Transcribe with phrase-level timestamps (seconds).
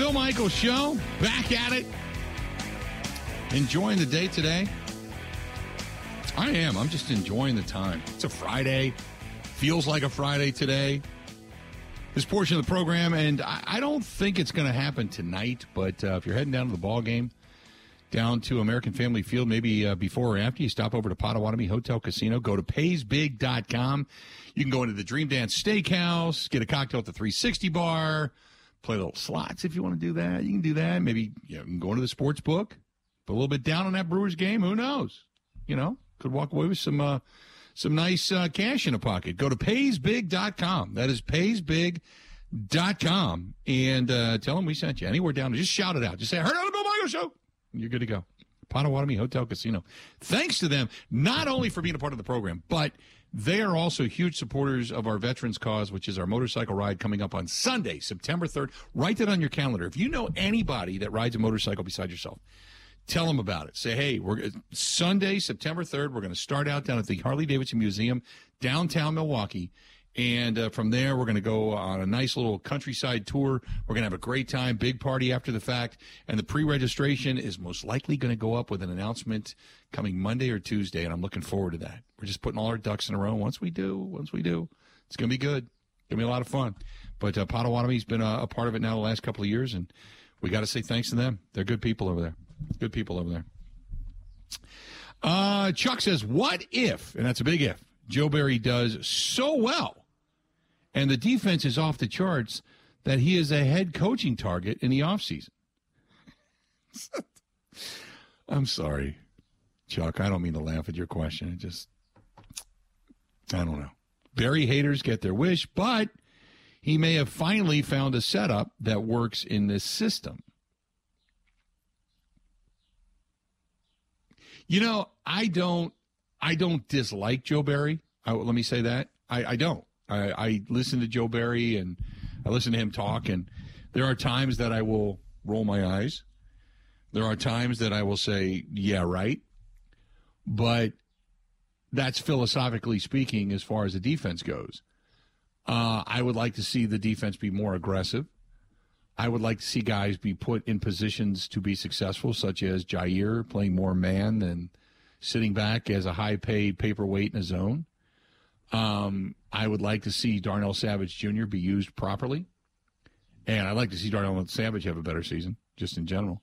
[0.00, 0.96] Bill Michaels Show.
[1.20, 1.84] Back at it.
[3.54, 4.66] Enjoying the day today.
[6.38, 6.78] I am.
[6.78, 8.00] I'm just enjoying the time.
[8.14, 8.94] It's a Friday.
[9.42, 11.02] Feels like a Friday today.
[12.14, 15.66] This portion of the program, and I, I don't think it's going to happen tonight,
[15.74, 17.30] but uh, if you're heading down to the ball game,
[18.10, 21.66] down to American Family Field, maybe uh, before or after, you stop over to Potawatomi
[21.66, 22.40] Hotel Casino.
[22.40, 24.06] Go to paysbig.com.
[24.54, 28.32] You can go into the Dream Dance Steakhouse, get a cocktail at the 360 bar,
[28.82, 30.42] play little slots if you want to do that.
[30.44, 31.00] You can do that.
[31.02, 32.76] Maybe you, know, can go into the sports book,
[33.26, 34.62] put a little bit down on that Brewers game.
[34.62, 35.24] Who knows?
[35.66, 37.20] You know, could walk away with some uh,
[37.74, 39.36] some nice uh, cash in a pocket.
[39.36, 40.94] Go to paysbig.com.
[40.94, 42.00] That is paysbig.com.
[43.66, 45.08] And uh, tell them we sent you.
[45.08, 46.18] Anywhere down, there, just shout it out.
[46.18, 47.32] Just say, I heard on the Bill Michael Show.
[47.72, 48.24] You're good to go.
[48.68, 49.84] Potawatomi Hotel Casino.
[50.20, 52.92] Thanks to them, not only for being a part of the program, but
[53.32, 57.22] they are also huge supporters of our Veterans Cause, which is our motorcycle ride coming
[57.22, 58.70] up on Sunday, September 3rd.
[58.94, 59.86] Write that on your calendar.
[59.86, 62.40] If you know anybody that rides a motorcycle beside yourself,
[63.06, 63.76] tell them about it.
[63.76, 67.46] Say, hey, we're Sunday, September 3rd, we're going to start out down at the Harley
[67.46, 68.22] Davidson Museum,
[68.60, 69.70] downtown Milwaukee.
[70.20, 73.62] And uh, from there, we're going to go on a nice little countryside tour.
[73.86, 75.96] We're going to have a great time, big party after the fact.
[76.28, 79.54] And the pre registration is most likely going to go up with an announcement
[79.92, 81.04] coming Monday or Tuesday.
[81.04, 82.02] And I'm looking forward to that.
[82.20, 83.34] We're just putting all our ducks in a row.
[83.34, 84.68] Once we do, once we do,
[85.06, 85.64] it's going to be good.
[85.64, 86.74] It's going to be a lot of fun.
[87.18, 89.72] But uh, Potawatomi's been a, a part of it now the last couple of years.
[89.72, 89.90] And
[90.42, 91.38] we got to say thanks to them.
[91.54, 92.34] They're good people over there.
[92.78, 93.44] Good people over there.
[95.22, 99.99] Uh, Chuck says, What if, and that's a big if, Joe Barry does so well
[100.94, 102.62] and the defense is off the charts
[103.04, 105.50] that he is a head coaching target in the offseason?
[108.48, 109.18] I'm sorry,
[109.88, 110.20] Chuck.
[110.20, 111.52] I don't mean to laugh at your question.
[111.52, 111.88] It just,
[113.52, 113.90] I don't know.
[114.34, 116.08] Barry haters get their wish, but
[116.80, 120.42] he may have finally found a setup that works in this system.
[124.66, 125.92] You know, I don't,
[126.40, 128.00] I don't dislike Joe Barry.
[128.24, 129.84] I, let me say that I, I don't.
[130.10, 131.96] I, I listen to Joe Barry and
[132.44, 133.46] I listen to him talk, and
[133.92, 136.22] there are times that I will roll my eyes.
[137.12, 139.40] There are times that I will say, "Yeah, right,"
[140.46, 140.92] but
[141.92, 144.82] that's philosophically speaking as far as the defense goes.
[145.66, 148.26] Uh, I would like to see the defense be more aggressive.
[149.18, 152.84] I would like to see guys be put in positions to be successful, such as
[152.84, 154.70] Jaire playing more man than
[155.20, 157.84] sitting back as a high paid paperweight in a zone.
[158.72, 161.46] Um, I would like to see Darnell Savage Jr.
[161.46, 162.46] be used properly.
[163.46, 166.42] And I'd like to see Darnell Savage have a better season, just in general.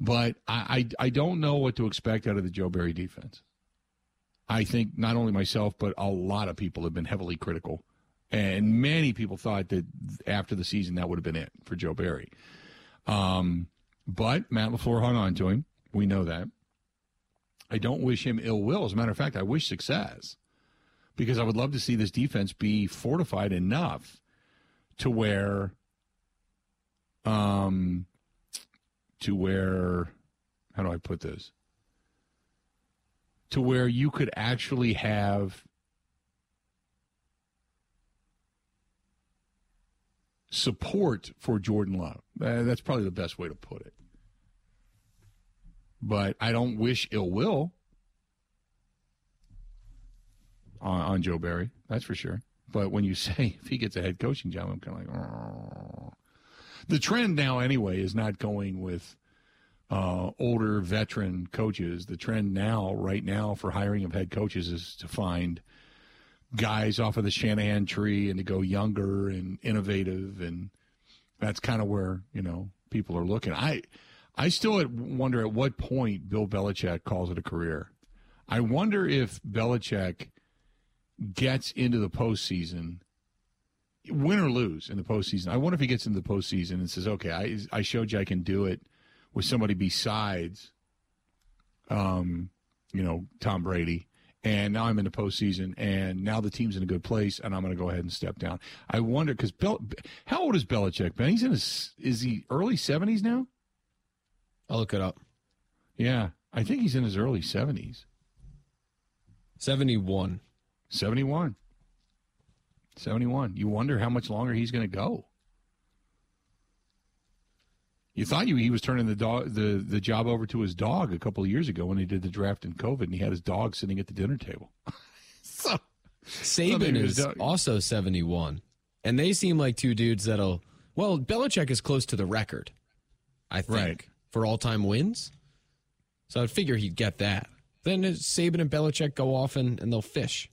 [0.00, 3.42] But I, I, I don't know what to expect out of the Joe Barry defense.
[4.48, 7.82] I think not only myself, but a lot of people have been heavily critical
[8.34, 9.86] and many people thought that
[10.26, 12.30] after the season, that would have been it for Joe Barry.
[13.06, 13.68] Um,
[14.08, 15.64] but Matt LaFleur hung on to him.
[15.92, 16.48] We know that.
[17.70, 18.84] I don't wish him ill will.
[18.84, 20.36] As a matter of fact, I wish success
[21.16, 24.20] because I would love to see this defense be fortified enough
[24.98, 25.72] to where,
[27.24, 28.06] um,
[29.20, 30.08] to where,
[30.74, 31.52] how do I put this?
[33.50, 35.62] To where you could actually have
[40.50, 42.22] support for Jordan Love.
[42.40, 43.92] Uh, that's probably the best way to put it.
[46.00, 47.72] But I don't wish ill will
[50.84, 51.70] on, on Joe Barry.
[51.88, 52.40] That's for sure.
[52.70, 55.18] But when you say if he gets a head coaching job, I'm kind of like,
[55.18, 56.12] oh.
[56.86, 59.16] The trend now, anyway, is not going with
[59.90, 62.06] uh, older veteran coaches.
[62.06, 65.60] The trend now, right now, for hiring of head coaches is to find–
[66.56, 70.70] guys off of the Shanahan tree and to go younger and innovative and
[71.40, 73.52] that's kind of where you know people are looking.
[73.52, 73.82] I
[74.36, 77.90] I still wonder at what point Bill Belichick calls it a career.
[78.48, 80.28] I wonder if Belichick
[81.32, 82.98] gets into the postseason,
[84.08, 85.48] win or lose in the postseason.
[85.48, 88.18] I wonder if he gets into the postseason and says, "Okay, I I showed you
[88.18, 88.80] I can do it
[89.32, 90.72] with somebody besides,
[91.88, 92.50] um,
[92.92, 94.08] you know, Tom Brady."
[94.44, 97.54] and now I'm in the postseason, and now the team's in a good place, and
[97.54, 98.60] I'm going to go ahead and step down.
[98.90, 99.82] I wonder because Bel-
[100.26, 101.16] how old is Belichick?
[101.16, 103.46] Ben, he's in his is he early 70s now?
[104.68, 105.18] I'll look it up.
[105.96, 108.04] Yeah, I think he's in his early 70s.
[109.58, 110.40] 71.
[110.88, 111.56] 71.
[112.96, 113.56] 71.
[113.56, 115.26] You wonder how much longer he's going to go.
[118.14, 121.12] You thought you, he was turning the dog the, the job over to his dog
[121.12, 123.30] a couple of years ago when he did the draft in COVID, and he had
[123.32, 124.70] his dog sitting at the dinner table.
[125.42, 125.78] so
[126.24, 128.60] Saban is also seventy one,
[129.02, 130.62] and they seem like two dudes that'll
[130.94, 132.70] Well, Belichick is close to the record,
[133.50, 134.02] I think, Right.
[134.30, 135.32] for all time wins.
[136.28, 137.48] So I'd figure he'd get that.
[137.82, 140.48] Then Saban and Belichick go off and, and they'll fish.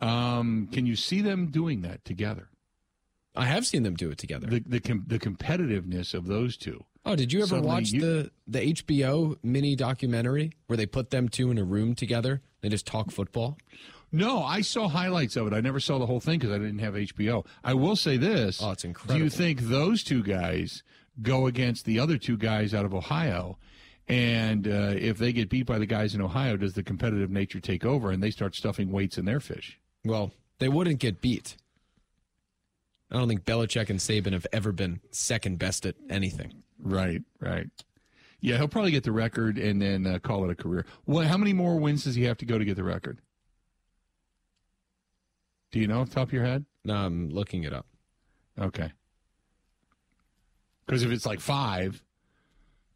[0.00, 2.48] Um, can you see them doing that together?
[3.34, 4.46] I have seen them do it together.
[4.48, 6.84] The the com- the competitiveness of those two.
[7.06, 11.10] oh, did you ever Suddenly watch you- the the HBO mini documentary where they put
[11.10, 12.42] them two in a room together?
[12.60, 13.58] They just talk football.
[14.10, 15.52] No, I saw highlights of it.
[15.52, 17.44] I never saw the whole thing because I didn't have HBO.
[17.62, 18.60] I will say this.
[18.62, 19.18] Oh, it's incredible.
[19.18, 20.82] Do you think those two guys
[21.20, 23.58] go against the other two guys out of Ohio?
[24.08, 27.60] And uh, if they get beat by the guys in Ohio, does the competitive nature
[27.60, 29.78] take over and they start stuffing weights in their fish?
[30.04, 31.56] Well, they wouldn't get beat.
[33.10, 36.62] I don't think Belichick and Saban have ever been second best at anything.
[36.78, 37.66] Right, right.
[38.40, 40.86] Yeah, he'll probably get the record and then uh, call it a career.
[41.06, 43.20] Well, how many more wins does he have to go to get the record?
[45.72, 46.64] Do you know off the top of your head?
[46.84, 47.86] No, I'm looking it up.
[48.58, 48.92] Okay.
[50.86, 52.02] Because if it's like five,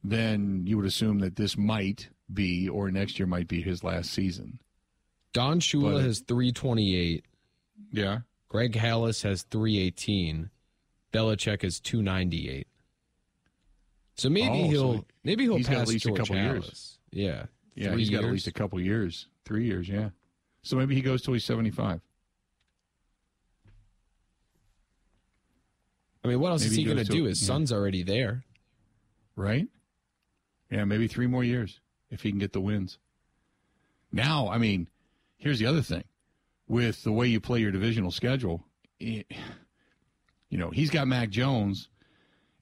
[0.05, 4.11] then you would assume that this might be, or next year might be his last
[4.11, 4.59] season.
[5.33, 7.25] Don Shula But- has 328.
[7.91, 8.21] Yeah.
[8.49, 10.51] Greg Halas has 318.
[11.13, 12.67] Belichick has 298.
[14.15, 16.65] So maybe Oh, he'll he- maybe he'll he's at pass least a George couple years.
[16.65, 16.99] Halas.
[17.11, 17.47] Yeah.
[17.75, 19.89] Yeah, Three he's got at least a couple years, three years.
[19.89, 20.11] Yeah.
[20.63, 22.03] So maybe he goes till he's seventy-five.
[26.25, 27.25] I mean, what else Maybe is he he going to do?
[27.25, 27.47] His yeah.
[27.47, 28.45] son's already there.
[29.35, 29.67] right?
[30.71, 31.81] Yeah, maybe three more years
[32.11, 32.99] if he can get the wins.
[34.13, 34.89] Now, I mean,
[35.43, 36.05] here's the other thing:
[36.69, 38.65] with the way you play your divisional schedule,
[38.99, 39.27] it,
[40.49, 41.89] you know he's got Mac Jones.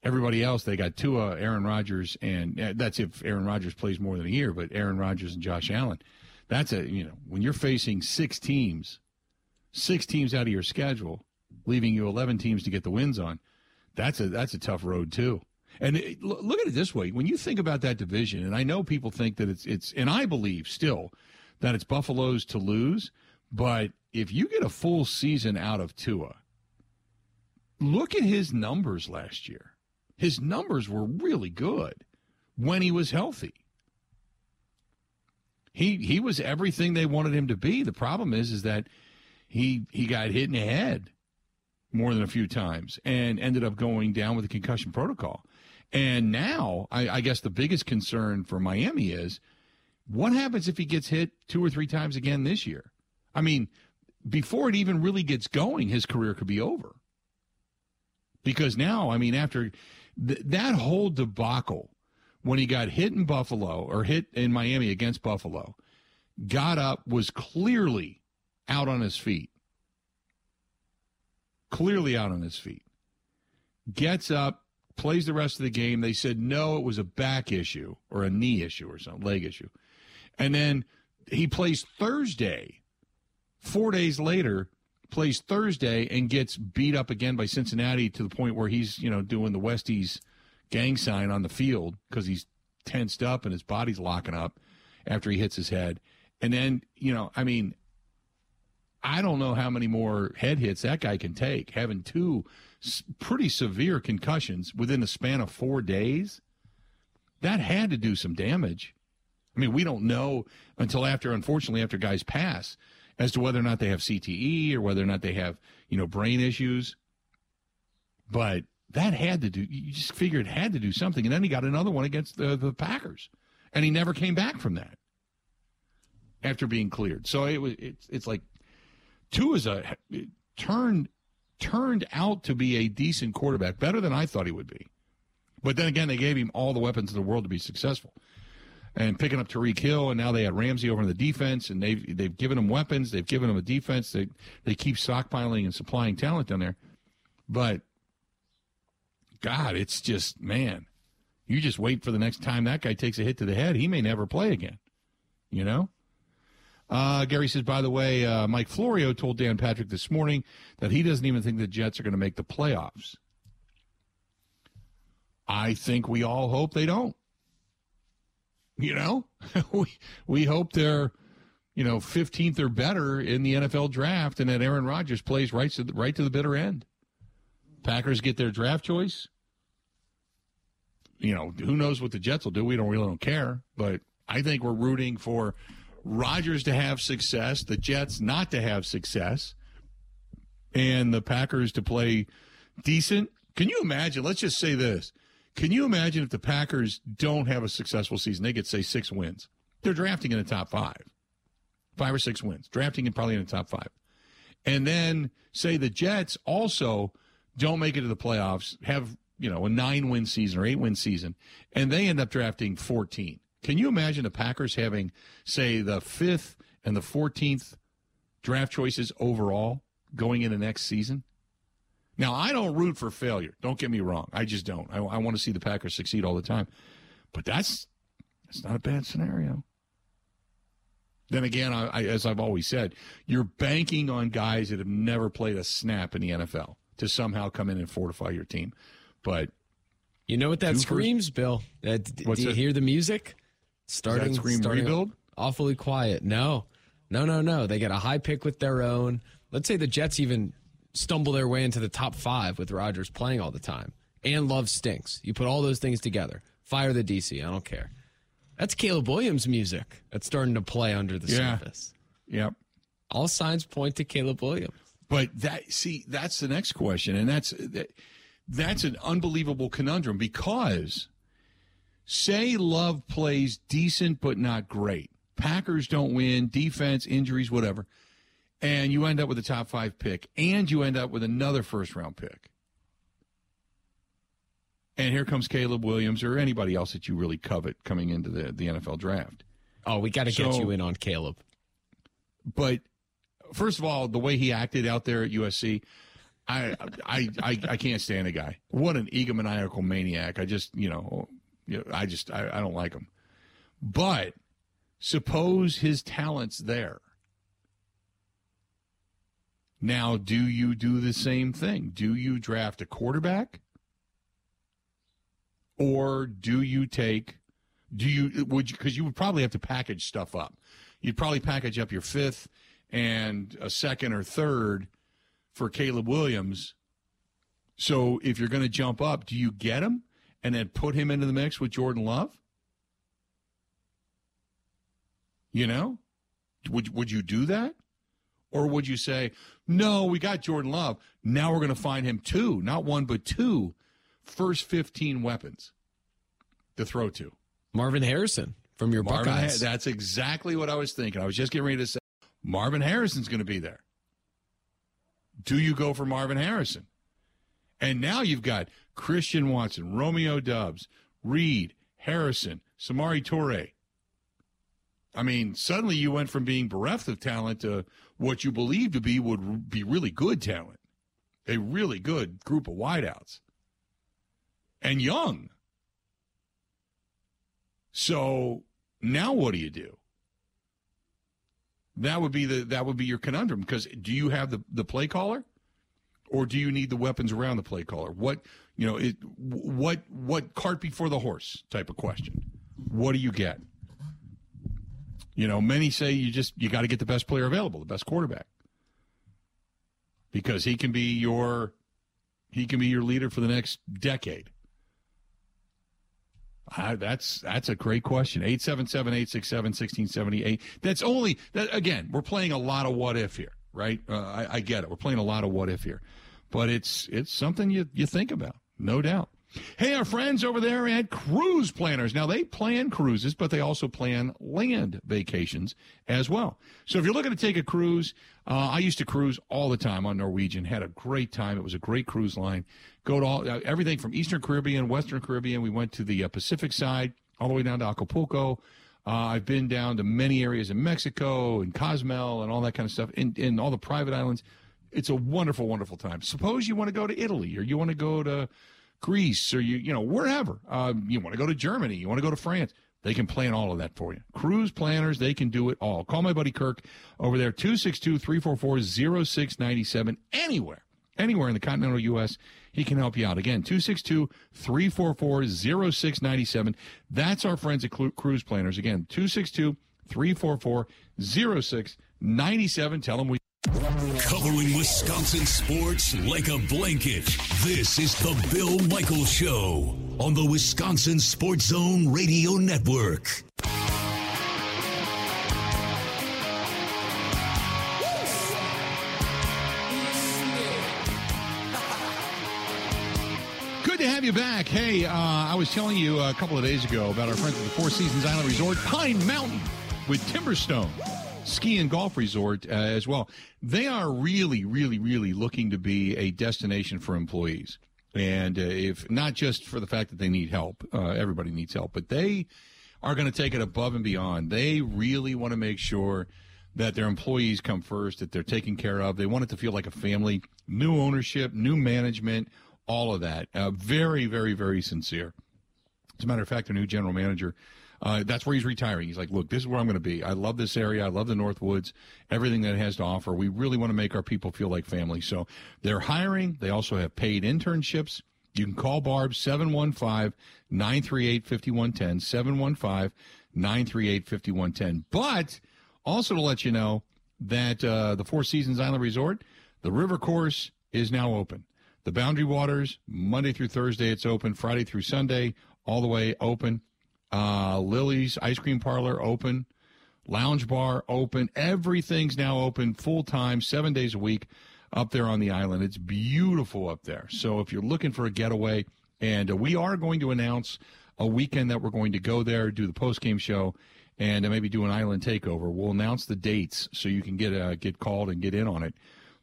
[0.02, 4.16] Everybody else, they got Tua, Aaron Rodgers, and uh, that's if Aaron Rodgers plays more
[4.16, 4.52] than a year.
[4.52, 5.98] But Aaron Rodgers and Josh Allen,
[6.48, 8.98] that's a you know when you're facing six teams,
[9.72, 11.24] six teams out of your schedule,
[11.66, 13.40] leaving you 11 teams to get the wins on.
[13.94, 15.42] That's a that's a tough road too.
[15.80, 18.62] And it, look at it this way: when you think about that division, and I
[18.62, 21.12] know people think that it's it's, and I believe still
[21.60, 23.10] that it's Buffalo's to lose,
[23.52, 26.36] but if you get a full season out of Tua,
[27.78, 29.72] look at his numbers last year.
[30.16, 31.94] His numbers were really good
[32.56, 33.54] when he was healthy.
[35.72, 37.82] He he was everything they wanted him to be.
[37.82, 38.88] The problem is is that
[39.46, 41.10] he he got hit in the head
[41.92, 45.44] more than a few times and ended up going down with the concussion protocol.
[45.92, 49.40] And now, I, I guess the biggest concern for Miami is
[50.10, 52.92] what happens if he gets hit two or three times again this year?
[53.34, 53.68] I mean,
[54.28, 56.96] before it even really gets going, his career could be over.
[58.42, 59.70] Because now, I mean, after
[60.26, 61.90] th- that whole debacle,
[62.42, 65.76] when he got hit in Buffalo or hit in Miami against Buffalo,
[66.48, 68.22] got up, was clearly
[68.68, 69.50] out on his feet
[71.70, 72.82] clearly out on his feet.
[73.92, 74.64] Gets up,
[74.96, 76.00] plays the rest of the game.
[76.00, 79.44] They said no, it was a back issue or a knee issue or some leg
[79.44, 79.68] issue.
[80.40, 80.84] And then
[81.30, 82.80] he plays Thursday.
[83.60, 84.68] Four days later,
[85.10, 89.10] plays Thursday and gets beat up again by Cincinnati to the point where he's, you
[89.10, 90.18] know, doing the Westies
[90.70, 92.46] gang sign on the field because he's
[92.86, 94.58] tensed up and his body's locking up
[95.06, 96.00] after he hits his head.
[96.40, 97.74] And then, you know, I mean,
[99.02, 102.44] I don't know how many more head hits that guy can take, having two
[103.18, 106.40] pretty severe concussions within the span of four days.
[107.42, 108.94] That had to do some damage.
[109.56, 110.46] I mean, we don't know
[110.78, 112.76] until after, unfortunately, after guys pass
[113.18, 115.98] as to whether or not they have CTE or whether or not they have, you
[115.98, 116.96] know, brain issues.
[118.30, 121.24] But that had to do, you just figure it had to do something.
[121.26, 123.28] And then he got another one against the, the Packers.
[123.72, 124.98] And he never came back from that
[126.42, 127.26] after being cleared.
[127.26, 128.42] So it was, it's, it's like,
[129.30, 129.96] Tua is a
[130.56, 131.08] turned
[131.60, 134.88] turned out to be a decent quarterback, better than I thought he would be.
[135.62, 138.14] But then again, they gave him all the weapons in the world to be successful.
[138.96, 141.80] And picking up Tyreek Hill, and now they had Ramsey over in the defense, and
[141.80, 144.10] they've they've given him weapons, they've given him a defense.
[144.10, 144.28] They
[144.64, 146.76] they keep stockpiling and supplying talent down there.
[147.48, 147.82] But
[149.40, 150.86] God, it's just man,
[151.46, 153.76] you just wait for the next time that guy takes a hit to the head,
[153.76, 154.78] he may never play again.
[155.50, 155.88] You know.
[156.88, 160.42] Uh, Gary says, by the way, uh, Mike Florio told Dan Patrick this morning
[160.78, 163.14] that he doesn't even think the Jets are going to make the playoffs.
[165.46, 167.14] I think we all hope they don't.
[168.80, 169.26] You know,
[169.72, 171.12] we we hope they're,
[171.74, 175.70] you know, 15th or better in the NFL draft, and that Aaron Rodgers plays right
[175.72, 176.86] to the, right to the bitter end.
[177.82, 179.28] Packers get their draft choice.
[181.18, 182.64] You know, who knows what the Jets will do?
[182.64, 185.54] We don't really don't care, but I think we're rooting for
[186.04, 189.54] Rodgers to have success, the Jets not to have success,
[190.74, 192.26] and the Packers to play
[192.82, 193.30] decent.
[193.56, 194.22] Can you imagine?
[194.22, 195.12] Let's just say this.
[195.56, 198.44] Can you imagine if the Packers don't have a successful season?
[198.44, 199.48] They get, say, six wins.
[199.82, 201.02] They're drafting in the top five,
[201.96, 203.88] five or six wins, drafting in probably in the top five.
[204.64, 207.12] And then, say, the Jets also
[207.56, 210.78] don't make it to the playoffs, have, you know, a nine win season or eight
[210.78, 211.34] win season,
[211.72, 213.40] and they end up drafting 14.
[213.62, 215.12] Can you imagine the Packers having,
[215.44, 217.74] say, the fifth and the 14th
[218.42, 219.82] draft choices overall
[220.14, 221.24] going into next season?
[222.18, 223.54] Now, I don't root for failure.
[223.62, 224.28] Don't get me wrong.
[224.32, 224.88] I just don't.
[224.92, 226.66] I, I want to see the Packers succeed all the time.
[227.32, 227.86] But that's
[228.46, 229.64] that's not a bad scenario.
[231.30, 235.30] Then again, I, I, as I've always said, you're banking on guys that have never
[235.30, 238.72] played a snap in the NFL to somehow come in and fortify your team.
[239.22, 239.50] But
[240.26, 241.62] you know what that screams, first, Bill?
[241.82, 243.36] D- do you hear the music?
[243.86, 245.12] Starting, scream starting rebuild?
[245.36, 246.24] Awfully quiet.
[246.24, 246.66] No,
[247.10, 247.66] no, no, no.
[247.66, 249.22] They get a high pick with their own.
[249.52, 250.52] Let's say the Jets even
[250.92, 253.92] stumble their way into the top five with Rodgers playing all the time.
[254.24, 255.20] And Love stinks.
[255.22, 256.42] You put all those things together.
[256.62, 257.44] Fire the DC.
[257.44, 257.90] I don't care.
[258.58, 261.58] That's Caleb Williams music that's starting to play under the yeah.
[261.58, 261.94] surface.
[262.28, 262.54] Yep.
[263.10, 264.74] All signs point to Caleb Williams.
[265.08, 267.90] But that see, that's the next question, and that's that,
[268.46, 271.08] that's an unbelievable conundrum because
[272.04, 275.10] say Love plays decent but not great.
[275.36, 277.86] Packers don't win, defense, injuries, whatever
[278.62, 281.62] and you end up with a top five pick, and you end up with another
[281.62, 282.50] first round pick.
[284.96, 288.52] And here comes Caleb Williams or anybody else that you really covet coming into the,
[288.52, 289.44] the NFL draft.
[289.86, 291.38] Oh, we got to so, get you in on Caleb.
[292.44, 292.80] But
[293.54, 295.82] first of all, the way he acted out there at USC,
[296.46, 298.58] I I I, I can't stand the guy.
[298.68, 300.38] What an egomaniacal maniac!
[300.38, 301.28] I just you know,
[301.92, 303.06] I just I, I don't like him.
[303.80, 304.34] But
[304.98, 307.00] suppose his talent's there
[309.80, 311.92] now, do you do the same thing?
[311.94, 313.60] Do you draft a quarterback?
[315.78, 317.38] Or do you take,
[317.94, 320.54] do you, would you, because you would probably have to package stuff up.
[321.00, 322.48] You'd probably package up your fifth
[322.90, 324.86] and a second or third
[325.54, 326.74] for Caleb Williams.
[327.76, 330.02] So if you're going to jump up, do you get him
[330.42, 332.36] and then put him into the mix with Jordan Love?
[335.52, 335.98] You know,
[336.68, 337.74] would would you do that?
[338.52, 339.32] Or would you say,
[339.66, 340.98] no, we got Jordan Love.
[341.22, 343.74] Now we're going to find him two, not one, but two
[344.24, 345.72] first 15 weapons
[346.76, 347.32] to throw to?
[347.72, 349.60] Marvin Harrison from your Marvin, Buckeyes.
[349.60, 351.22] That's exactly what I was thinking.
[351.22, 352.00] I was just getting ready to say
[352.42, 353.80] Marvin Harrison's going to be there.
[355.42, 356.86] Do you go for Marvin Harrison?
[357.80, 360.88] And now you've got Christian Watson, Romeo Doubs,
[361.22, 363.72] Reed, Harrison, Samori Toure,
[365.14, 367.84] I mean, suddenly you went from being bereft of talent to
[368.16, 370.78] what you believe to be would be really good talent,
[371.48, 373.40] a really good group of wideouts,
[374.80, 375.50] and young.
[377.92, 378.62] So
[379.02, 379.96] now what do you do?
[381.96, 384.84] That would be the that would be your conundrum because do you have the the
[384.84, 385.44] play caller,
[386.28, 388.12] or do you need the weapons around the play caller?
[388.12, 392.42] What you know, it, what what cart before the horse type of question.
[392.88, 393.60] What do you get?
[395.40, 397.86] You know, many say you just you got to get the best player available, the
[397.86, 398.44] best quarterback,
[400.32, 401.72] because he can be your
[402.50, 404.50] he can be your leader for the next decade.
[406.76, 408.42] Uh, that's that's a great question.
[408.42, 410.60] 877-867-1678.
[410.82, 413.98] That's only that again, we're playing a lot of what if here, right?
[414.10, 414.90] Uh, I, I get it.
[414.90, 416.02] We're playing a lot of what if here.
[416.50, 419.30] But it's it's something you you think about, no doubt.
[419.78, 422.14] Hey, our friends over there at Cruise Planners.
[422.14, 425.74] Now, they plan cruises, but they also plan land vacations
[426.06, 426.56] as well.
[426.84, 428.14] So if you're looking to take a cruise,
[428.46, 431.58] uh, I used to cruise all the time on Norwegian, had a great time.
[431.58, 432.64] It was a great cruise line.
[433.02, 435.62] Go to all, uh, everything from Eastern Caribbean, Western Caribbean.
[435.62, 438.60] We went to the uh, Pacific side, all the way down to Acapulco.
[439.04, 442.86] Uh, I've been down to many areas in Mexico and Cozumel and all that kind
[442.86, 444.44] of stuff, in, in all the private islands.
[444.92, 446.22] It's a wonderful, wonderful time.
[446.22, 448.48] Suppose you want to go to Italy or you want to go to
[449.00, 452.18] Greece or you you know wherever uh, you want to go to Germany, you want
[452.18, 452.72] to go to France.
[453.02, 454.20] They can plan all of that for you.
[454.34, 456.04] Cruise planners, they can do it all.
[456.04, 456.82] Call my buddy Kirk
[457.18, 458.80] over there, 262 344
[459.24, 460.18] 0697.
[460.32, 460.84] Anywhere,
[461.16, 462.36] anywhere in the continental U.S.,
[462.72, 463.38] he can help you out.
[463.38, 466.76] Again, 262 344 0697.
[467.10, 468.76] That's our friends at Cruise Planners.
[468.76, 469.76] Again, 262
[470.08, 470.86] 344
[471.18, 473.00] 0697.
[473.00, 473.38] Tell them we.
[473.66, 477.26] Covering Wisconsin sports like a blanket.
[477.62, 483.42] This is the Bill Michaels Show on the Wisconsin Sports Zone Radio Network.
[493.84, 494.68] Good to have you back.
[494.68, 497.64] Hey, uh, I was telling you a couple of days ago about our friends at
[497.64, 499.60] the Four Seasons Island Resort, Pine Mountain,
[500.08, 500.88] with Timberstone
[501.44, 503.28] Ski and Golf Resort uh, as well.
[503.62, 507.78] They are really, really, really looking to be a destination for employees.
[508.14, 511.74] And uh, if not just for the fact that they need help, uh, everybody needs
[511.74, 512.46] help, but they
[513.02, 514.50] are going to take it above and beyond.
[514.50, 516.28] They really want to make sure
[516.76, 519.16] that their employees come first, that they're taken care of.
[519.16, 522.48] They want it to feel like a family, new ownership, new management,
[522.86, 523.48] all of that.
[523.54, 525.34] Uh, very, very, very sincere.
[526.18, 527.54] As a matter of fact, their new general manager,
[528.02, 529.08] uh, that's where he's retiring.
[529.08, 530.22] He's like, look, this is where I'm going to be.
[530.22, 531.04] I love this area.
[531.04, 531.92] I love the North Woods,
[532.30, 533.32] everything that it has to offer.
[533.32, 535.20] We really want to make our people feel like family.
[535.20, 535.46] So
[535.82, 536.56] they're hiring.
[536.60, 538.22] They also have paid internships.
[538.54, 540.32] You can call Barb 715
[540.70, 542.20] 938 5110.
[542.20, 543.12] 715
[543.54, 545.04] 938 5110.
[545.10, 545.60] But
[546.04, 547.02] also to let you know
[547.40, 549.42] that uh, the Four Seasons Island Resort,
[549.82, 551.64] the river course is now open.
[552.04, 554.54] The Boundary Waters, Monday through Thursday, it's open.
[554.54, 555.54] Friday through Sunday,
[555.84, 556.80] all the way open.
[557.32, 559.66] Uh, Lily's Ice Cream Parlor, open.
[560.26, 561.50] Lounge Bar, open.
[561.56, 564.46] Everything's now open full time, seven days a week
[564.92, 565.82] up there on the island.
[565.82, 567.26] It's beautiful up there.
[567.30, 568.84] So if you're looking for a getaway,
[569.20, 570.78] and uh, we are going to announce
[571.18, 573.74] a weekend that we're going to go there, do the post game show,
[574.18, 575.72] and uh, maybe do an island takeover.
[575.72, 578.82] We'll announce the dates so you can get uh, get called and get in on
[578.82, 578.94] it.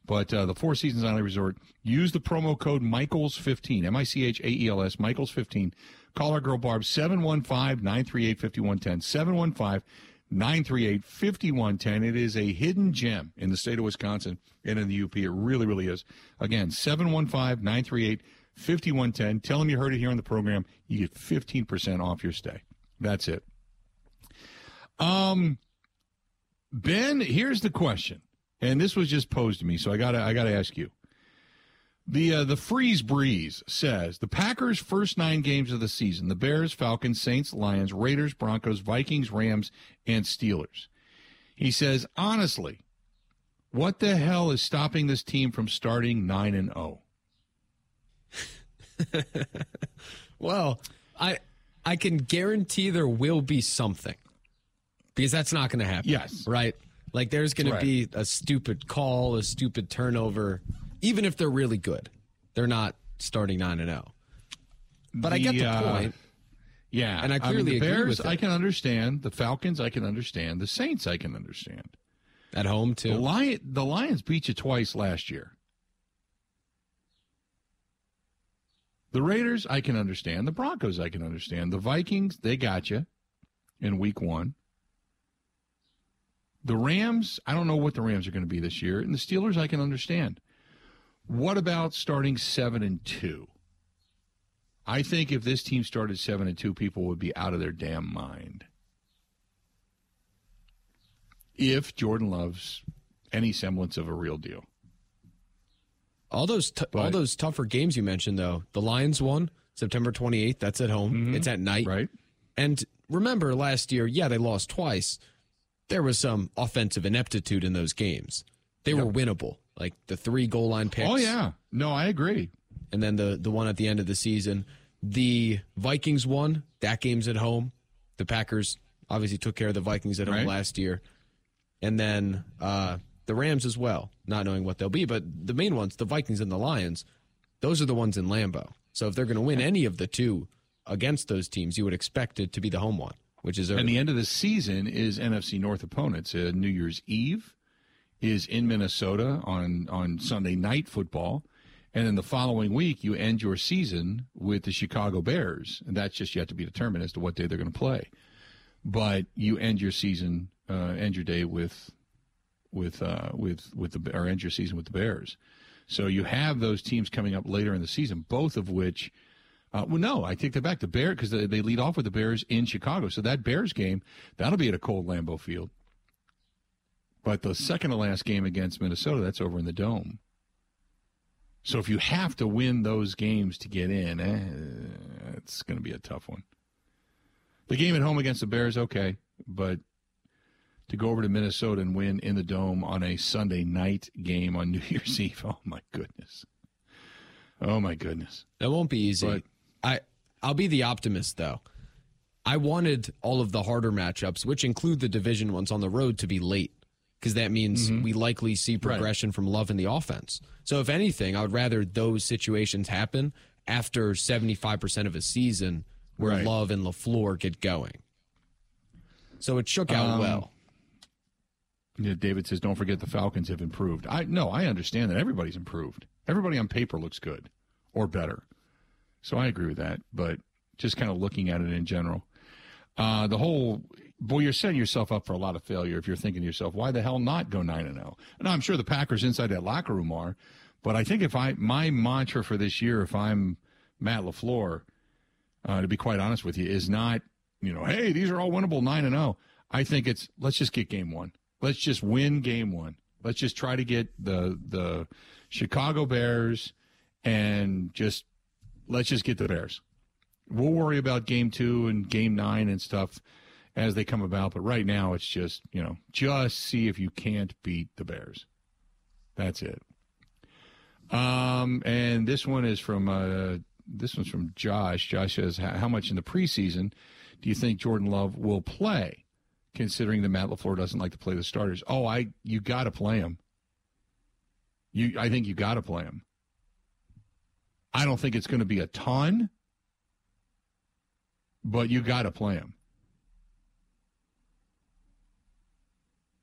[0.06, 4.24] But uh, the Four Seasons Island Resort, use the promo code Michaels15, M I C
[4.24, 5.72] H A E L S, Michaels15.
[6.14, 9.00] Call our girl Barb, 715 938 5110.
[9.00, 9.82] 715
[10.30, 12.04] 938 5110.
[12.04, 15.16] It is a hidden gem in the state of Wisconsin and in the UP.
[15.16, 16.04] It really, really is.
[16.40, 18.22] Again, 715 938
[18.54, 19.40] 5110.
[19.40, 20.66] Tell them you heard it here on the program.
[20.86, 22.62] You get 15% off your stay.
[23.00, 23.44] That's it.
[24.98, 25.58] Um,
[26.72, 28.22] Ben, here's the question
[28.60, 30.76] and this was just posed to me, so I got to I got to ask
[30.76, 30.90] you.
[32.10, 36.34] The uh, the freeze breeze says the Packers' first nine games of the season: the
[36.34, 39.70] Bears, Falcons, Saints, Lions, Raiders, Broncos, Vikings, Rams,
[40.06, 40.86] and Steelers.
[41.54, 42.80] He says honestly,
[43.72, 47.00] what the hell is stopping this team from starting nine and zero?
[49.12, 49.22] Oh?
[50.38, 50.80] well,
[51.20, 51.38] I
[51.84, 54.16] I can guarantee there will be something
[55.14, 56.10] because that's not going to happen.
[56.10, 56.74] Yes, right.
[57.12, 57.80] Like there's going right.
[57.80, 60.62] to be a stupid call, a stupid turnover,
[61.00, 62.10] even if they're really good.
[62.54, 64.12] They're not starting 9 and 0.
[65.14, 66.14] But the, I get the uh, point.
[66.90, 67.20] Yeah.
[67.22, 69.22] And I clearly I mean, the Bears, I can understand.
[69.22, 70.60] The Falcons, I can understand.
[70.60, 71.96] The Saints, I can understand.
[72.54, 73.12] At home, too.
[73.12, 75.52] The, Lion, the Lions beat you twice last year.
[79.12, 80.46] The Raiders, I can understand.
[80.46, 81.72] The Broncos, I can understand.
[81.72, 83.06] The Vikings, they got you
[83.80, 84.54] in week one.
[86.64, 89.14] The Rams, I don't know what the Rams are going to be this year, and
[89.14, 90.40] the Steelers, I can understand.
[91.28, 93.46] What about starting seven and two?
[94.86, 97.72] I think if this team started seven and two, people would be out of their
[97.72, 98.64] damn mind.
[101.54, 102.82] If Jordan loves
[103.32, 104.64] any semblance of a real deal.
[106.30, 110.12] All those t- but, all those tougher games you mentioned though, the Lions won September
[110.12, 110.58] 28th.
[110.58, 111.12] That's at home.
[111.12, 111.86] Mm-hmm, it's at night.
[111.86, 112.08] Right.
[112.56, 115.18] And remember last year, yeah, they lost twice
[115.88, 118.44] there was some offensive ineptitude in those games.
[118.84, 119.04] They yep.
[119.04, 119.56] were winnable.
[119.78, 121.08] Like the three goal line picks.
[121.08, 121.52] Oh yeah.
[121.72, 122.50] No, I agree.
[122.92, 124.64] And then the the one at the end of the season.
[125.02, 126.64] The Vikings won.
[126.80, 127.72] That game's at home.
[128.16, 130.46] The Packers obviously took care of the Vikings at home right.
[130.46, 131.02] last year.
[131.80, 135.04] And then uh, the Rams as well, not knowing what they'll be.
[135.04, 137.04] But the main ones, the Vikings and the Lions,
[137.60, 138.72] those are the ones in Lambeau.
[138.92, 140.48] So if they're going to win any of the two
[140.84, 143.80] against those teams, you would expect it to be the home one which is early.
[143.80, 146.34] And the end of the season is NFC North opponents.
[146.34, 147.54] Uh, New Year's Eve
[148.20, 151.44] is in Minnesota on on Sunday night football,
[151.94, 156.16] and then the following week you end your season with the Chicago Bears, and that's
[156.16, 158.10] just yet to be determined as to what day they're going to play.
[158.84, 161.90] But you end your season, uh, end your day with
[162.72, 165.36] with uh, with with the or end your season with the Bears.
[165.86, 169.10] So you have those teams coming up later in the season, both of which
[169.72, 170.80] uh, well, no, I take that back.
[170.80, 173.72] The Bear because they, they lead off with the Bears in Chicago, so that Bears
[173.72, 174.02] game
[174.36, 175.70] that'll be at a cold Lambeau Field.
[177.24, 180.18] But the second to last game against Minnesota, that's over in the Dome.
[181.62, 185.82] So if you have to win those games to get in, eh, it's going to
[185.82, 186.44] be a tough one.
[187.66, 189.78] The game at home against the Bears, okay, but
[190.88, 194.56] to go over to Minnesota and win in the Dome on a Sunday night game
[194.56, 196.46] on New Year's Eve, oh my goodness.
[197.60, 198.46] Oh my goodness.
[198.60, 199.26] That won't be easy.
[199.26, 199.42] But,
[199.82, 200.00] I
[200.42, 201.60] I'll be the optimist though.
[202.46, 206.16] I wanted all of the harder matchups, which include the division ones on the road,
[206.18, 206.72] to be late
[207.18, 208.02] because that means mm-hmm.
[208.02, 209.34] we likely see progression right.
[209.34, 210.40] from Love in the offense.
[210.64, 213.32] So if anything, I would rather those situations happen
[213.66, 215.84] after 75% of a season
[216.16, 216.44] where Right.
[216.44, 218.02] Love and LaFleur get going.
[219.40, 220.52] So it shook out Um, well.
[222.00, 225.56] Yeah, David says, "Don't forget the Falcons have improved." I no, I understand that everybody's
[225.56, 226.06] improved.
[226.28, 227.50] Everybody on paper looks good
[227.92, 228.44] or better,
[229.20, 230.00] so I agree with that.
[230.12, 230.38] But
[230.76, 232.24] just kind of looking at it in general,
[232.96, 233.82] uh, the whole
[234.20, 236.74] boy, you're setting yourself up for a lot of failure if you're thinking to yourself,
[236.74, 239.62] "Why the hell not go nine and zero?" And I'm sure the Packers inside that
[239.62, 240.36] locker room are,
[240.82, 243.56] but I think if I my mantra for this year, if I'm
[244.00, 244.82] Matt Lafleur,
[245.64, 247.22] uh, to be quite honest with you, is not
[247.60, 249.36] you know, hey, these are all winnable nine and zero.
[249.70, 251.32] I think it's let's just get game one.
[251.60, 252.96] Let's just win game one.
[253.22, 255.06] Let's just try to get the the
[255.48, 256.72] Chicago Bears
[257.24, 258.24] and just
[258.88, 259.80] let's just get the Bears.
[260.48, 263.20] We'll worry about game two and game nine and stuff
[263.78, 264.52] as they come about.
[264.52, 268.44] But right now, it's just you know, just see if you can't beat the Bears.
[269.36, 269.80] That's it.
[271.10, 275.08] Um, and this one is from uh, this one's from Josh.
[275.08, 276.92] Josh says, "How much in the preseason
[277.40, 279.24] do you think Jordan Love will play?"
[279.74, 281.84] Considering that Matt Lafleur doesn't like to play the starters.
[281.86, 283.38] Oh, I you got to play him.
[284.92, 286.22] You, I think you got to play him.
[287.94, 289.50] I don't think it's going to be a ton,
[291.62, 292.74] but you got to play him.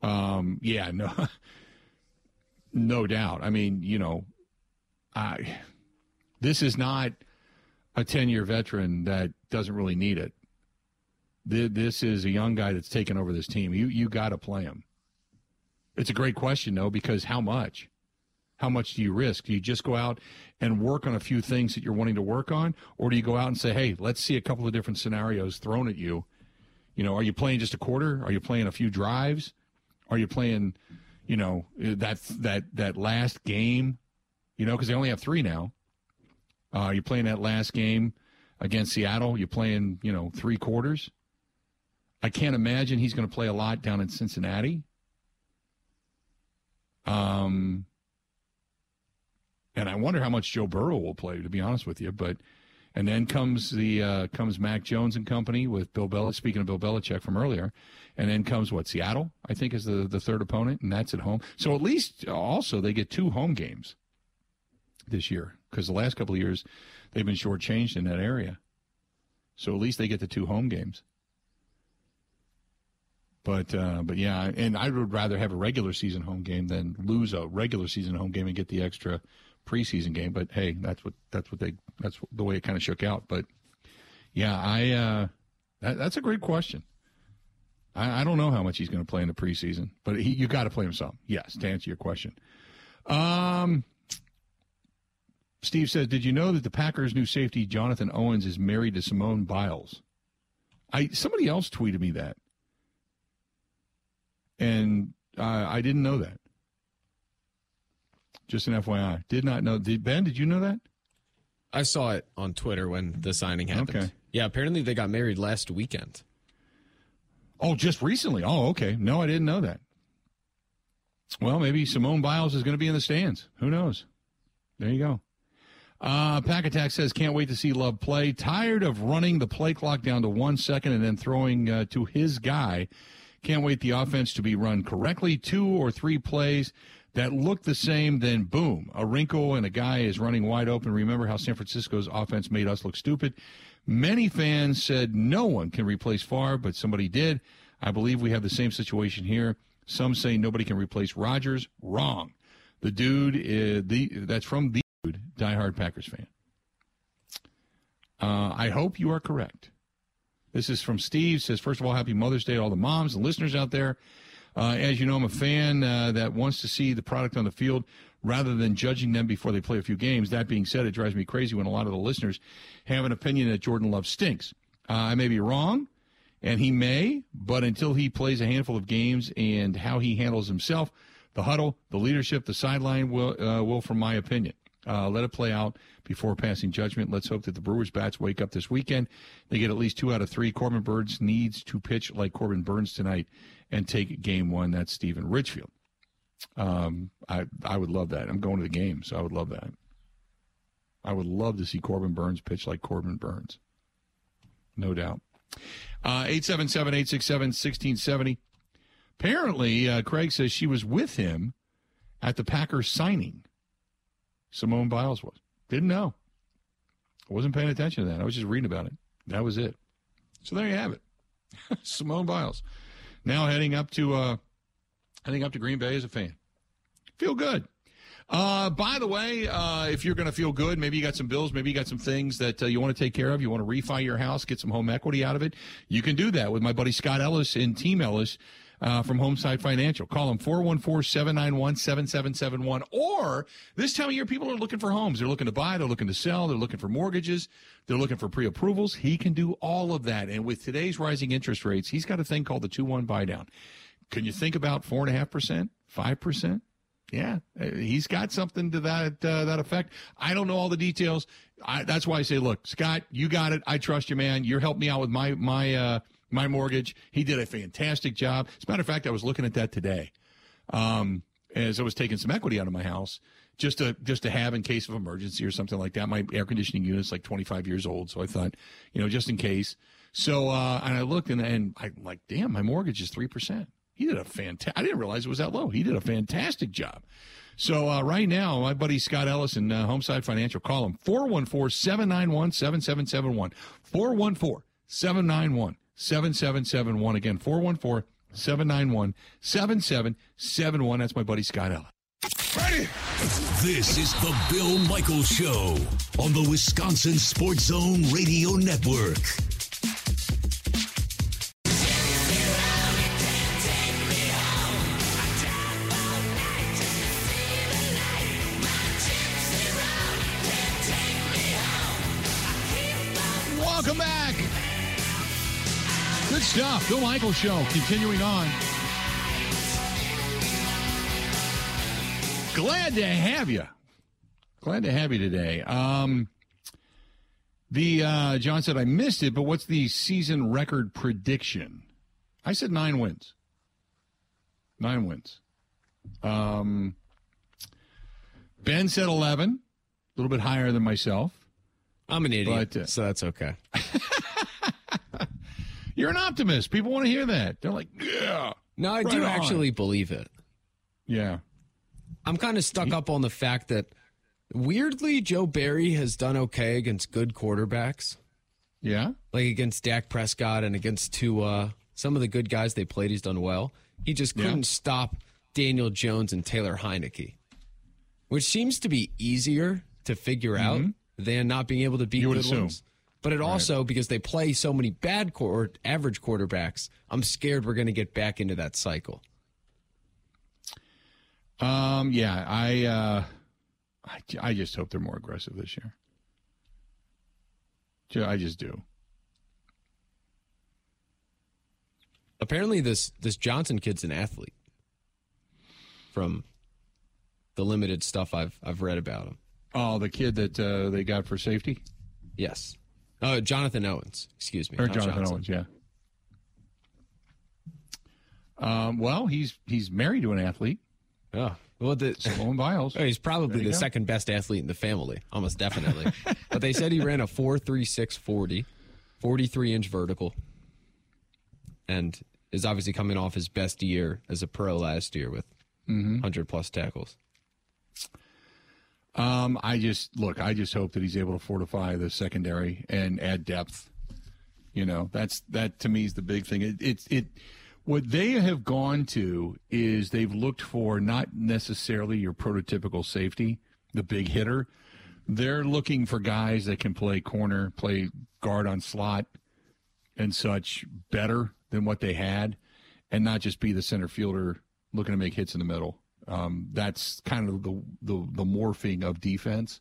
[0.02, 1.12] Um, yeah, no,
[2.74, 3.42] no doubt.
[3.44, 4.26] I mean, you know,
[5.16, 5.58] I
[6.42, 7.14] this is not
[7.96, 10.34] a 10 year veteran that doesn't really need it.
[11.46, 13.74] This is a young guy that's taken over this team.
[13.74, 14.84] You you got to play him.
[15.96, 17.88] It's a great question though because how much?
[18.58, 19.46] How much do you risk?
[19.46, 20.20] Do you just go out
[20.60, 23.22] and work on a few things that you're wanting to work on or do you
[23.22, 26.26] go out and say, "Hey, let's see a couple of different scenarios thrown at you."
[26.96, 28.24] You know, are you playing just a quarter?
[28.26, 29.54] Are you playing a few drives?
[30.10, 30.76] Are you playing,
[31.28, 33.98] you know, that that that last game?
[34.58, 35.72] You know, because they only have three now.
[36.74, 38.14] Uh, you're playing that last game
[38.60, 39.38] against Seattle.
[39.38, 41.10] You're playing, you know, three quarters.
[42.22, 44.84] I can't imagine he's going to play a lot down in Cincinnati.
[47.06, 47.86] Um,
[49.76, 51.42] and I wonder how much Joe Burrow will play.
[51.42, 52.38] To be honest with you, but
[52.96, 56.36] and then comes the uh, comes Mac Jones and company with Bill Belichick.
[56.36, 57.74] Speaking of Bill Belichick from earlier,
[58.18, 61.20] and then comes what Seattle, I think, is the the third opponent, and that's at
[61.20, 61.42] home.
[61.58, 63.96] So at least also they get two home games
[65.08, 66.64] this year because the last couple of years
[67.12, 68.60] they've been shortchanged in that area.
[69.58, 71.04] So at least they get the two home games.
[73.44, 76.96] But uh, but yeah, and I would rather have a regular season home game than
[77.04, 79.22] lose a regular season home game and get the extra
[79.66, 80.32] preseason game.
[80.32, 83.24] But hey, that's what that's what they that's the way it kind of shook out.
[83.28, 83.46] But
[84.34, 85.28] yeah, I uh,
[85.82, 86.84] that, that's a great question.
[87.96, 90.30] I, I don't know how much he's going to play in the preseason, but he,
[90.32, 91.18] you got to play him some.
[91.28, 92.34] Yes, to answer your question.
[93.06, 93.84] Um,
[95.62, 99.02] Steve says, "Did you know that the Packers' new safety Jonathan Owens is married to
[99.02, 100.02] Simone Biles?"
[100.92, 102.38] I somebody else tweeted me that,
[104.60, 106.40] and uh, I didn't know that.
[108.48, 109.80] Just an FYI, did not know.
[109.80, 110.24] Did Ben?
[110.24, 110.80] Did you know that?
[111.74, 113.98] I saw it on Twitter when the signing happened.
[113.98, 114.12] Okay.
[114.32, 116.24] Yeah, apparently they got married last weekend.
[117.60, 118.44] Oh, just recently.
[118.44, 118.96] Oh, okay.
[119.00, 119.80] No, I didn't know that.
[121.42, 123.50] Well, maybe Simone Biles is going to be in the stands.
[123.60, 124.06] Who knows?
[124.80, 125.22] There you go.
[126.00, 128.32] Uh, Pack Attack says, can't wait to see Love play.
[128.32, 132.06] Tired of running the play clock down to one second and then throwing uh, to
[132.06, 132.88] his guy.
[133.44, 135.38] Can't wait the offense to be run correctly.
[135.38, 136.74] Two or three plays
[137.16, 140.92] that look the same, then boom, a wrinkle and a guy is running wide open.
[140.92, 143.34] Remember how San Francisco's offense made us look stupid?
[143.88, 147.42] Many fans said no one can replace Favre, but somebody did.
[147.82, 149.58] I believe we have the same situation here.
[149.86, 151.68] Some say nobody can replace Rodgers.
[151.82, 152.34] Wrong.
[152.82, 156.28] The dude is the that's from the dude, diehard Packers fan.
[158.22, 159.70] Uh, I hope you are correct.
[160.52, 161.42] This is from Steve.
[161.42, 163.98] Says first of all, happy Mother's Day to all the moms and listeners out there.
[164.56, 167.46] Uh, as you know, I'm a fan uh, that wants to see the product on
[167.46, 167.84] the field
[168.24, 170.30] rather than judging them before they play a few games.
[170.30, 172.40] That being said, it drives me crazy when a lot of the listeners
[172.86, 174.54] have an opinion that Jordan Love stinks.
[174.90, 175.88] Uh, I may be wrong,
[176.42, 180.48] and he may, but until he plays a handful of games and how he handles
[180.48, 180.92] himself,
[181.34, 184.54] the huddle, the leadership, the sideline will, uh, will from my opinion.
[184.88, 187.12] Uh, let it play out before passing judgment.
[187.12, 189.08] Let's hope that the Brewers bats wake up this weekend.
[189.50, 190.52] They get at least two out of three.
[190.52, 193.28] Corbin Burnes needs to pitch like Corbin Burnes tonight
[193.72, 194.72] and take game one.
[194.72, 195.72] That's Stephen Richfield.
[196.58, 198.30] Um, I I would love that.
[198.30, 199.70] I'm going to the game, so I would love that.
[201.04, 203.60] I would love to see Corbin Burnes pitch like Corbin Burnes.
[204.76, 205.22] No doubt.
[206.04, 208.40] Uh, 877 867 1670.
[209.20, 211.54] Apparently, uh, Craig says she was with him
[212.22, 213.44] at the Packers signing.
[214.52, 215.38] Simone Biles was.
[215.70, 216.14] Didn't know.
[217.30, 218.22] I wasn't paying attention to that.
[218.22, 218.94] I was just reading about it.
[219.28, 219.76] That was it.
[220.44, 221.02] So there you have it.
[221.84, 222.62] Simone Biles.
[223.26, 224.38] Now heading up to uh
[225.28, 226.36] up to Green Bay as a fan.
[227.18, 227.68] Feel good.
[228.28, 231.28] Uh, by the way, uh, if you're going to feel good, maybe you got some
[231.28, 233.42] bills, maybe you got some things that uh, you want to take care of.
[233.42, 235.56] You want to refi your house, get some home equity out of it.
[235.88, 238.38] You can do that with my buddy Scott Ellis and Team Ellis
[238.82, 240.06] uh, from Homeside Financial.
[240.06, 242.84] Call them 414-791-7771.
[242.92, 245.20] Or this time of year, people are looking for homes.
[245.20, 245.78] They're looking to buy.
[245.78, 246.48] They're looking to sell.
[246.48, 247.48] They're looking for mortgages.
[247.88, 248.96] They're looking for pre-approvals.
[248.96, 250.30] He can do all of that.
[250.30, 253.48] And with today's rising interest rates, he's got a thing called the 2-1 buy down.
[254.12, 256.62] Can you think about 4.5%, 5%?
[257.12, 259.94] Yeah, uh, he's got something to that uh, that effect.
[260.18, 261.28] I don't know all the details.
[261.64, 263.62] I, that's why I say, look, Scott, you got it.
[263.68, 264.44] I trust you, man.
[264.44, 266.00] You're helping me out with my my uh,
[266.32, 266.96] my mortgage.
[267.12, 268.48] He did a fantastic job.
[268.58, 270.12] As a matter of fact, I was looking at that today,
[270.72, 271.24] um,
[271.56, 273.20] as I was taking some equity out of my house,
[273.58, 276.10] just to just to have in case of emergency or something like that.
[276.10, 278.56] My air conditioning unit's like 25 years old, so I thought,
[278.94, 279.76] you know, just in case.
[280.12, 283.70] So, uh, and I looked and and I'm like, damn, my mortgage is three percent.
[283.94, 284.74] He did a fantastic.
[284.76, 285.70] I didn't realize it was that low.
[285.70, 287.04] He did a fantastic job.
[287.58, 293.54] So uh, right now, my buddy Scott Ellis and uh, Homeside Financial, call him 414-791-7771.
[295.98, 297.16] 414-791-7771.
[297.16, 297.40] Again,
[298.34, 301.00] 414-791-7771.
[301.00, 301.88] That's my buddy Scott Ellis.
[302.58, 302.88] Ready?
[303.62, 305.78] This is the Bill Michaels Show
[306.20, 309.20] on the Wisconsin Sports Zone Radio Network.
[326.76, 326.90] Stuff.
[326.90, 328.48] Bill Michaels Show continuing on.
[332.54, 333.64] Glad to have you.
[334.60, 335.62] Glad to have you today.
[335.62, 336.28] Um,
[337.72, 341.84] the uh, John said I missed it, but what's the season record prediction?
[342.44, 343.34] I said nine wins.
[344.78, 345.40] Nine wins.
[346.24, 346.96] Um,
[348.62, 349.60] ben said eleven,
[350.18, 351.32] a little bit higher than myself.
[352.10, 353.56] I'm an idiot, But, uh, so that's okay.
[355.96, 356.72] You're an optimist.
[356.72, 357.62] People want to hear that.
[357.62, 359.30] They're like, yeah, No, I Right do on.
[359.30, 360.28] actually believe it.
[361.08, 361.40] yeah.
[362.26, 363.86] I'm kind of stuck up on the fact that
[364.54, 368.18] weirdly Joe Barry has done okay against good quarterbacks,
[368.82, 369.12] Yeah.
[369.32, 371.76] like against Dak Prescott and against Tua.
[371.94, 373.74] Some of the good guys they played, he's done well.
[374.04, 375.16] He just couldn't stop
[375.54, 377.36] Daniel Jones and Taylor Heinicke,
[378.28, 380.82] which seems to be easier to figure out
[381.18, 382.22] than not being able to beat Mm-hmm.
[382.24, 382.60] You would good assume.
[382.62, 382.84] ones.
[383.26, 387.74] But it also because they play so many bad or average quarterbacks, I'm scared we're
[387.74, 389.20] going to get back into that cycle.
[391.60, 393.24] Um, yeah, I, uh,
[394.06, 395.96] I, I just hope they're more aggressive this year.
[398.28, 398.84] I just do.
[402.40, 404.54] Apparently, this this Johnson kid's an athlete.
[406.14, 406.44] From
[407.56, 409.40] the limited stuff I've I've read about him.
[409.74, 411.80] Oh, the kid that uh, they got for safety,
[412.38, 412.78] Yes.
[413.22, 414.28] Oh, Jonathan Owens.
[414.36, 414.78] Excuse me.
[414.78, 415.34] or Jonathan Johnson.
[415.34, 415.64] Owens, yeah.
[418.58, 420.80] Um, well, he's he's married to an athlete,
[421.34, 422.94] Oh, well, the, Owen Biles.
[422.98, 423.72] he's probably the go.
[423.72, 426.12] second best athlete in the family, almost definitely.
[426.50, 428.66] but they said he ran a 4.36 40,
[429.20, 430.34] 43 inch vertical,
[431.90, 432.18] and
[432.54, 435.46] is obviously coming off his best year as a pro last year with
[435.88, 436.14] Mm-hmm.
[436.14, 437.16] 100 plus tackles.
[439.16, 440.42] Um, I just look.
[440.42, 443.90] I just hope that he's able to fortify the secondary and add depth.
[444.74, 446.62] You know, that's that to me is the big thing.
[446.62, 447.28] It, it's it.
[447.86, 453.60] What they have gone to is they've looked for not necessarily your prototypical safety,
[453.94, 454.68] the big hitter.
[455.28, 458.10] They're looking for guys that can play corner, play
[458.42, 459.28] guard on slot,
[460.18, 462.58] and such better than what they had,
[463.12, 464.62] and not just be the center fielder
[464.94, 466.00] looking to make hits in the middle.
[466.28, 469.80] Um, that's kind of the, the the morphing of defense.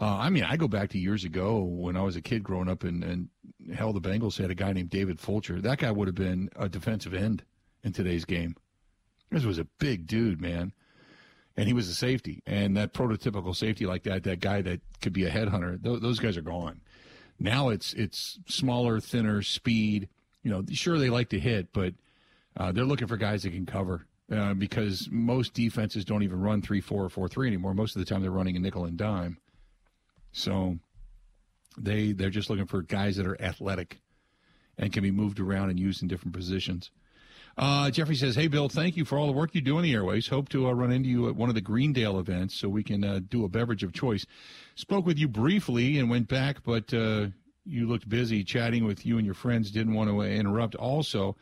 [0.00, 2.70] Uh, I mean, I go back to years ago when I was a kid growing
[2.70, 3.28] up, and, and
[3.74, 5.60] hell, the Bengals had a guy named David Fulcher.
[5.60, 7.44] That guy would have been a defensive end
[7.84, 8.56] in today's game.
[9.30, 10.72] This was a big dude, man,
[11.56, 12.42] and he was a safety.
[12.46, 16.18] And that prototypical safety like that, that guy that could be a headhunter, th- those
[16.18, 16.80] guys are gone.
[17.38, 20.08] Now it's it's smaller, thinner, speed.
[20.42, 21.92] You know, sure they like to hit, but
[22.56, 26.62] uh, they're looking for guys that can cover uh, because most defenses don't even run
[26.62, 27.74] three four or four three anymore.
[27.74, 29.38] Most of the time they're running a nickel and dime.
[30.32, 30.78] So
[31.76, 33.98] they they're just looking for guys that are athletic
[34.78, 36.90] and can be moved around and used in different positions.
[37.58, 39.92] Uh, Jeffrey says, "Hey Bill, thank you for all the work you do in the
[39.92, 40.28] airways.
[40.28, 43.04] Hope to uh, run into you at one of the Greendale events so we can
[43.04, 44.24] uh, do a beverage of choice.
[44.76, 47.26] Spoke with you briefly and went back, but uh,
[47.66, 49.70] you looked busy chatting with you and your friends.
[49.70, 50.76] Didn't want to interrupt.
[50.76, 51.36] Also,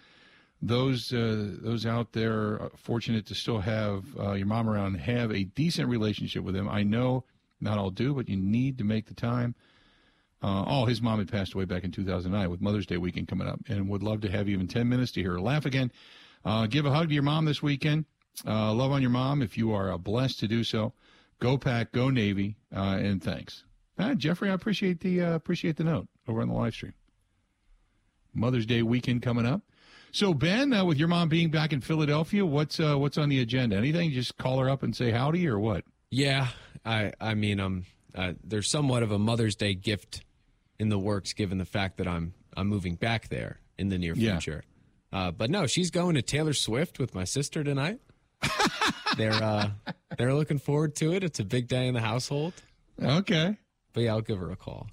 [0.61, 5.45] those uh, those out there fortunate to still have uh, your mom around, have a
[5.45, 6.69] decent relationship with him.
[6.69, 7.25] I know
[7.61, 9.55] not all do, but you need to make the time."
[10.41, 13.49] Uh, oh, his mom had passed away back in 2009 with Mother's Day weekend coming
[13.49, 15.91] up, and would love to have even 10 minutes to hear her laugh again.
[16.45, 18.05] Uh, give a hug to your mom this weekend.
[18.47, 20.93] Uh, love on your mom if you are uh, blessed to do so.
[21.41, 23.65] Go Pack, go Navy, and thanks.
[23.99, 26.95] Uh, Jeffrey, I appreciate the appreciate the note over on the live stream.
[28.33, 29.63] Mother's Day weekend coming up.
[30.13, 33.77] So Ben, with your mom being back in Philadelphia, what's uh, what's on the agenda?
[33.77, 34.11] Anything?
[34.11, 35.85] Just call her up and say howdy, or what?
[36.11, 36.49] Yeah,
[36.85, 37.85] I I mean um.
[38.43, 40.25] there's somewhat of a Mother's Day gift
[40.79, 44.15] in the works, given the fact that I'm I'm moving back there in the near
[44.15, 44.65] future.
[45.13, 45.19] Yeah.
[45.19, 48.01] Uh, but no, she's going to Taylor Swift with my sister tonight.
[49.17, 49.71] they're uh,
[50.17, 51.25] they're looking forward to it.
[51.25, 52.55] It's a big day in the household.
[53.03, 53.57] Okay,
[53.93, 54.89] but yeah, I'll give her a call.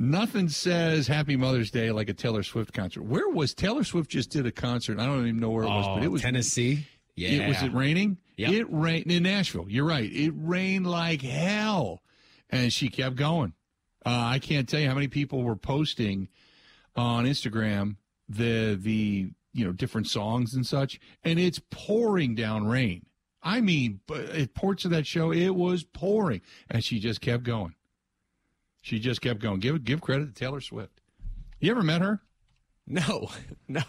[0.00, 3.02] Nothing says Happy Mother's Day like a Taylor Swift concert.
[3.02, 4.08] Where was Taylor Swift?
[4.08, 5.00] Just did a concert.
[5.00, 6.86] I don't even know where it was, oh, but it was Tennessee.
[7.16, 8.18] Yeah, it was it raining.
[8.36, 8.52] Yep.
[8.52, 9.66] It rained in Nashville.
[9.68, 10.08] You're right.
[10.08, 12.04] It rained like hell,
[12.48, 13.54] and she kept going.
[14.06, 16.28] Uh, I can't tell you how many people were posting
[16.94, 17.96] on Instagram
[18.28, 23.06] the the you know different songs and such, and it's pouring down rain.
[23.42, 23.98] I mean,
[24.32, 27.74] at ports of that show, it was pouring, and she just kept going.
[28.88, 29.60] She just kept going.
[29.60, 31.02] Give give credit to Taylor Swift.
[31.60, 32.22] You ever met her?
[32.86, 33.28] No,
[33.68, 33.82] no.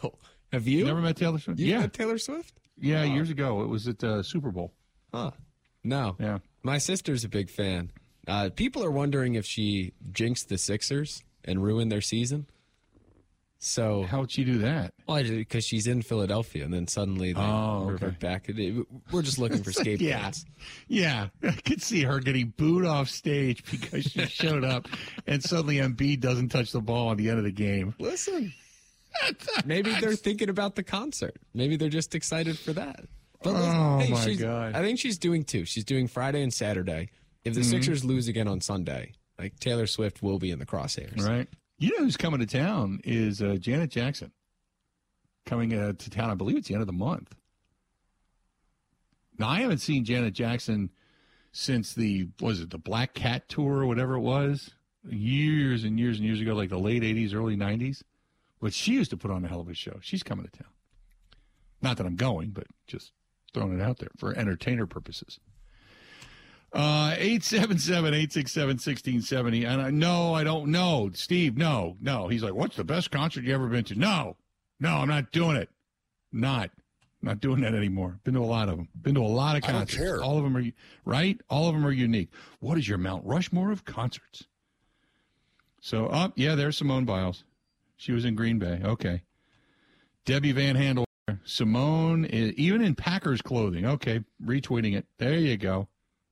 [0.52, 0.84] Have you?
[0.84, 1.58] Never met Taylor Swift?
[1.58, 2.60] You yeah, Taylor Swift.
[2.78, 3.06] Yeah, oh.
[3.06, 3.62] years ago.
[3.62, 4.74] It was at uh, Super Bowl.
[5.14, 5.32] Huh.
[5.86, 6.18] No.
[6.20, 6.40] Yeah.
[6.64, 7.92] My sister's a big fan.
[8.28, 12.48] Uh, people are wondering if she jinxed the Sixers and ruined their season.
[13.62, 14.94] So how'd she do that?
[15.06, 17.92] Well, I did because she's in Philadelphia, and then suddenly they oh, okay.
[17.92, 18.50] revert back.
[19.12, 20.46] We're just looking for scapegoats.
[20.88, 21.50] yeah, yeah.
[21.52, 24.88] I could see her getting booed off stage because she showed up,
[25.28, 27.96] and suddenly Embiid doesn't touch the ball at the end of the game.
[28.00, 28.54] Listen,
[29.66, 31.36] maybe they're thinking about the concert.
[31.54, 33.08] Maybe they're just excited for that.
[33.44, 34.76] But oh hey, my god!
[34.76, 35.66] I think she's doing two.
[35.66, 37.10] She's doing Friday and Saturday.
[37.44, 37.70] If the mm-hmm.
[37.72, 41.28] Sixers lose again on Sunday, like Taylor Swift will be in the crosshairs.
[41.28, 41.48] Right.
[41.80, 44.34] You know who's coming to town is uh, Janet Jackson.
[45.46, 47.34] Coming uh, to town, I believe it's the end of the month.
[49.38, 50.92] Now I haven't seen Janet Jackson
[51.54, 54.72] since the was it the Black Cat tour or whatever it was
[55.10, 58.04] years and years and years ago, like the late '80s, early '90s.
[58.60, 60.00] But she used to put on a hell of a show.
[60.02, 60.72] She's coming to town.
[61.82, 63.14] Not that I'm going, but just
[63.54, 65.40] throwing it out there for entertainer purposes.
[66.72, 69.68] Uh, 877-867-1670.
[69.68, 71.10] And I, no, I don't know.
[71.14, 72.28] Steve, no, no.
[72.28, 73.96] He's like, what's the best concert you ever been to?
[73.96, 74.38] No,
[74.80, 75.70] no, I'm not doing it.
[76.32, 76.70] Not.
[77.22, 78.20] Not doing that anymore.
[78.24, 78.88] Been to a lot of them.
[79.02, 80.22] Been to a lot of concerts.
[80.22, 80.64] All of them are
[81.04, 81.42] right.
[81.50, 82.30] All of them are unique.
[82.60, 84.46] What is your Mount Rushmore of concerts?
[85.82, 87.44] So, up, oh, yeah, there's Simone Biles.
[87.98, 88.80] She was in Green Bay.
[88.84, 89.24] Okay.
[90.26, 91.06] Debbie Van Handel.
[91.44, 93.86] Simone, even in Packers clothing.
[93.86, 95.06] Okay, retweeting it.
[95.18, 95.88] There you go.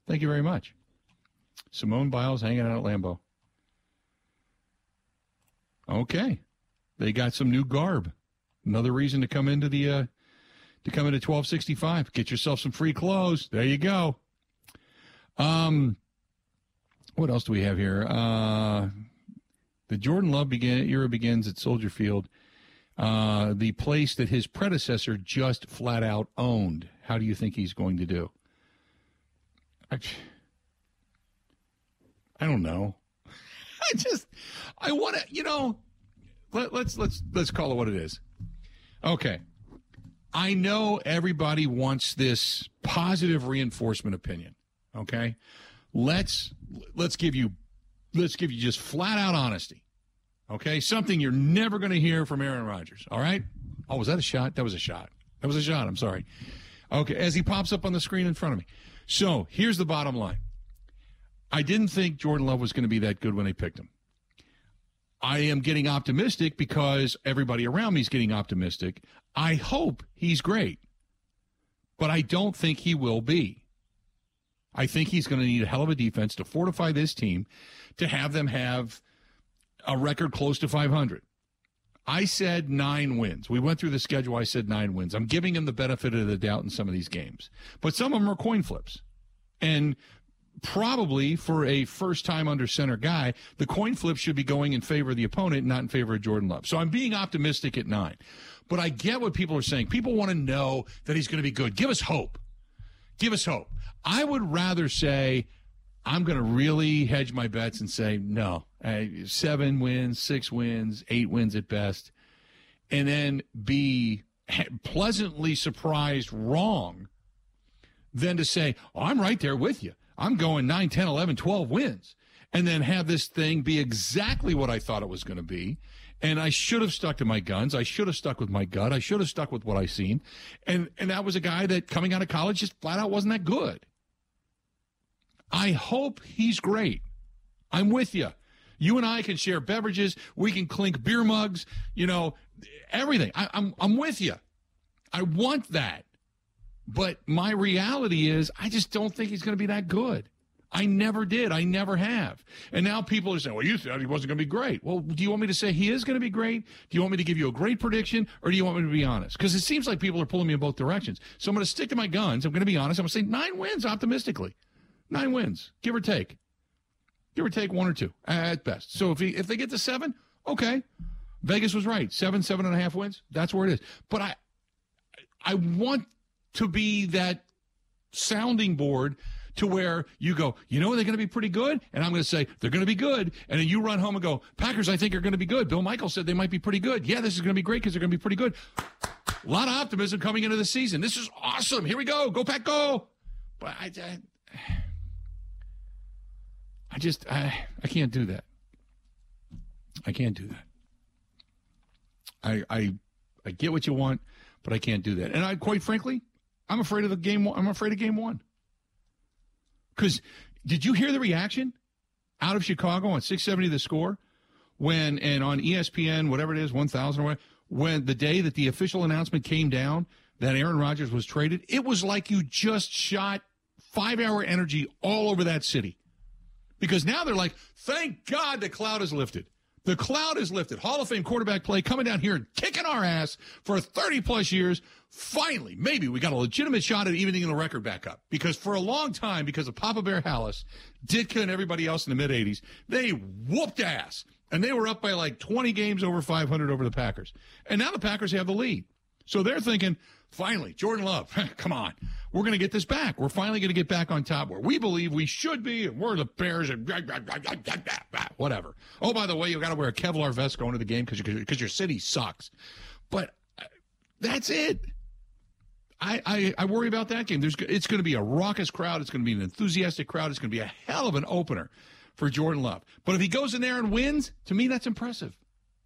[0.08, 0.74] Thank you very much.
[1.72, 3.20] Simone Biles hanging out at Lambeau.
[5.90, 6.40] Okay.
[6.98, 8.12] They got some new garb.
[8.66, 10.06] Another reason to come into the uh,
[10.84, 12.12] to come into 1265.
[12.14, 13.50] Get yourself some free clothes.
[13.52, 14.18] There you go.
[15.38, 15.98] Um
[17.16, 18.06] what else do we have here?
[18.10, 18.90] Uh
[19.90, 22.28] the Jordan Love begin, era begins at Soldier Field.
[22.98, 26.90] Uh, the place that his predecessor just flat out owned.
[27.04, 28.32] How do you think he's going to do?
[29.92, 30.00] I,
[32.40, 32.96] I don't know.
[33.28, 34.28] I just
[34.78, 35.78] I want to, you know,
[36.52, 38.20] let, let's let's let's call it what it is.
[39.04, 39.40] Okay.
[40.34, 44.56] I know everybody wants this positive reinforcement opinion.
[44.96, 45.36] Okay?
[45.94, 46.54] Let's
[46.96, 47.52] let's give you
[48.14, 49.84] let's give you just flat out honesty.
[50.50, 50.80] Okay?
[50.80, 53.06] Something you're never going to hear from Aaron Rodgers.
[53.10, 53.44] All right?
[53.90, 54.56] Oh, was that a shot?
[54.56, 55.10] That was a shot.
[55.42, 55.88] That was a shot.
[55.88, 56.26] I'm sorry.
[56.92, 58.66] Okay, as he pops up on the screen in front of me.
[59.08, 60.38] So here's the bottom line
[61.52, 63.90] I didn't think Jordan Love was going to be that good when they picked him.
[65.22, 69.02] I am getting optimistic because everybody around me is getting optimistic.
[69.36, 70.80] I hope he's great,
[71.98, 73.64] but I don't think he will be.
[74.76, 77.48] I think he's going to need a hell of a defense to fortify this team
[77.98, 79.02] to have them have
[79.88, 81.24] a record close to 500.
[82.08, 83.50] I said nine wins.
[83.50, 84.38] We went through the schedule.
[84.38, 85.14] I said nine wins.
[85.14, 87.50] I'm giving him the benefit of the doubt in some of these games,
[87.82, 89.02] but some of them are coin flips.
[89.60, 89.96] And
[90.62, 94.82] probably for a first time under center guy, the coin flip should be going in
[94.82, 96.66] favor of the opponent, not in favor of Jordan Love.
[96.66, 98.16] So I'm being optimistic at nine.
[98.70, 99.88] But I get what people are saying.
[99.88, 101.76] People want to know that he's going to be good.
[101.76, 102.38] Give us hope.
[103.20, 103.70] Give us hope.
[104.04, 105.48] I would rather say,
[106.08, 111.04] I'm going to really hedge my bets and say, no, uh, seven wins, six wins,
[111.10, 112.12] eight wins at best,
[112.90, 114.24] and then be
[114.84, 117.10] pleasantly surprised wrong
[118.14, 119.94] than to say, oh, I'm right there with you.
[120.18, 122.16] I'm going 9, 10, 11, 12 wins.
[122.54, 125.78] And then have this thing be exactly what I thought it was going to be.
[126.22, 127.76] And I should have stuck to my guns.
[127.76, 128.94] I should have stuck with my gut.
[128.94, 130.22] I should have stuck with what I seen.
[130.66, 133.34] And and that was a guy that coming out of college just flat out wasn't
[133.34, 133.86] that good.
[135.52, 137.02] I hope he's great.
[137.72, 138.30] I'm with you.
[138.78, 140.16] You and I can share beverages.
[140.36, 141.66] We can clink beer mugs.
[141.96, 142.36] You know,
[142.92, 143.32] everything.
[143.36, 144.36] I, I'm I'm with you.
[145.12, 146.06] I want that.
[146.88, 150.30] But my reality is, I just don't think he's going to be that good.
[150.72, 151.52] I never did.
[151.52, 152.44] I never have.
[152.72, 154.84] And now people are saying, well, you thought he wasn't going to be great.
[154.84, 156.66] Well, do you want me to say he is going to be great?
[156.90, 158.28] Do you want me to give you a great prediction?
[158.42, 159.38] Or do you want me to be honest?
[159.38, 161.20] Because it seems like people are pulling me in both directions.
[161.38, 162.46] So I'm going to stick to my guns.
[162.46, 163.00] I'm going to be honest.
[163.00, 164.56] I'm going to say nine wins optimistically.
[165.10, 166.38] Nine wins, give or take.
[167.36, 168.98] Give or take one or two at best.
[168.98, 170.14] So if, he, if they get to seven,
[170.48, 170.82] okay.
[171.44, 172.12] Vegas was right.
[172.12, 173.22] Seven, seven and a half wins.
[173.32, 173.80] That's where it is.
[174.10, 174.36] But I,
[175.46, 176.06] I want
[176.54, 177.44] to be that
[178.12, 179.16] sounding board
[179.58, 181.80] to where you go, you know, they're going to be pretty good.
[181.94, 183.32] And I'm going to say, they're going to be good.
[183.50, 185.68] And then you run home and go, Packers, I think are going to be good.
[185.68, 187.08] Bill Michael said they might be pretty good.
[187.08, 188.56] Yeah, this is going to be great because they're going to be pretty good.
[188.88, 191.02] A lot of optimism coming into the season.
[191.02, 191.86] This is awesome.
[191.86, 192.30] Here we go.
[192.30, 193.08] Go, Pack, go.
[193.60, 194.20] But I, I,
[196.98, 198.44] I just, I, I can't do that.
[200.08, 200.64] I can't do that.
[202.44, 202.96] I, I,
[203.46, 204.20] I get what you want,
[204.64, 205.32] but I can't do that.
[205.32, 206.24] And I, quite frankly,
[206.68, 207.48] I'm afraid of the game.
[207.50, 208.42] I'm afraid of game one.
[209.96, 210.24] Because
[210.66, 211.74] did you hear the reaction
[212.42, 214.18] out of Chicago on 670 the score
[214.78, 218.68] when and on ESPN whatever it is 1000 or whatever, when the day that the
[218.68, 220.08] official announcement came down
[220.40, 223.44] that Aaron Rodgers was traded, it was like you just shot
[223.96, 225.96] 5-hour energy all over that city.
[226.80, 229.46] Because now they're like, "Thank God the cloud is lifted."
[229.88, 230.80] The cloud is lifted.
[230.80, 234.52] Hall of Fame quarterback play coming down here and kicking our ass for 30 plus
[234.52, 234.82] years.
[235.12, 238.20] Finally, maybe we got a legitimate shot at evening the record back up.
[238.30, 240.66] Because for a long time, because of Papa Bear Halas,
[241.06, 242.60] Ditka, and everybody else in the mid 80s,
[242.90, 244.26] they whooped ass.
[244.52, 247.32] And they were up by like 20 games over 500 over the Packers.
[247.68, 248.84] And now the Packers have the lead.
[249.26, 249.96] So they're thinking,
[250.32, 251.94] finally, Jordan Love, come on.
[252.38, 253.20] We're going to get this back.
[253.20, 256.00] We're finally going to get back on top where we believe we should be, and
[256.00, 256.88] we're the Bears, and
[258.38, 258.76] whatever.
[259.02, 261.04] Oh, by the way, you got to wear a Kevlar vest going to the game
[261.04, 262.52] because because your city sucks.
[263.10, 263.64] But uh,
[264.22, 264.82] that's it.
[266.00, 267.42] I, I, I worry about that game.
[267.42, 269.02] There's it's going to be a raucous crowd.
[269.02, 270.30] It's going to be an enthusiastic crowd.
[270.30, 271.72] It's going to be a hell of an opener
[272.14, 272.84] for Jordan Love.
[273.04, 275.36] But if he goes in there and wins, to me that's impressive.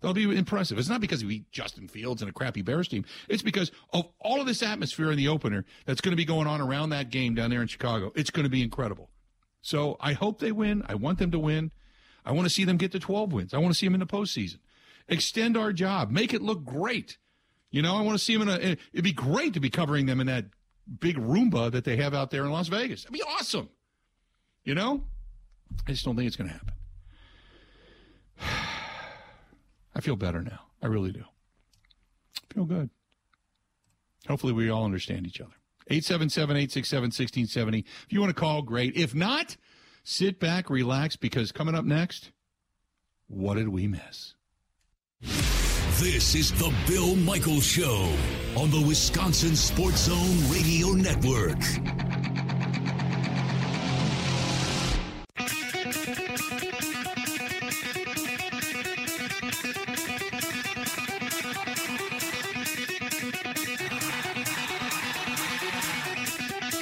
[0.02, 0.80] That'll be impressive.
[0.80, 3.06] It's not because we Justin Fields and a crappy Bears team.
[3.30, 6.48] It's because of all of this atmosphere in the opener that's going to be going
[6.48, 8.12] on around that game down there in Chicago.
[8.16, 9.10] It's going to be incredible.
[9.62, 10.84] So I hope they win.
[10.88, 11.72] I want them to win.
[12.26, 13.54] I want to see them get to 12 wins.
[13.54, 14.58] I want to see them in the postseason.
[15.08, 16.10] Extend our job.
[16.10, 17.18] Make it look great.
[17.70, 18.78] You know, I want to see them in a.
[18.94, 20.46] It'd be great to be covering them in that
[21.00, 23.04] big Roomba that they have out there in Las Vegas.
[23.04, 23.70] It'd be awesome.
[24.64, 25.04] You know,
[25.88, 26.74] I just don't think it's going to happen.
[30.02, 30.62] I feel better now.
[30.82, 31.24] I really do.
[31.24, 32.90] I feel good.
[34.28, 35.54] Hopefully, we all understand each other.
[35.90, 37.86] 877 867 1670.
[38.08, 38.96] If you want to call, great.
[38.98, 39.58] If not,
[40.04, 42.32] sit back, relax, because coming up next,
[43.28, 44.34] what did we miss?
[46.00, 48.12] This is the Bill Michaels Show
[48.58, 51.60] on the Wisconsin Sports Zone Radio Network.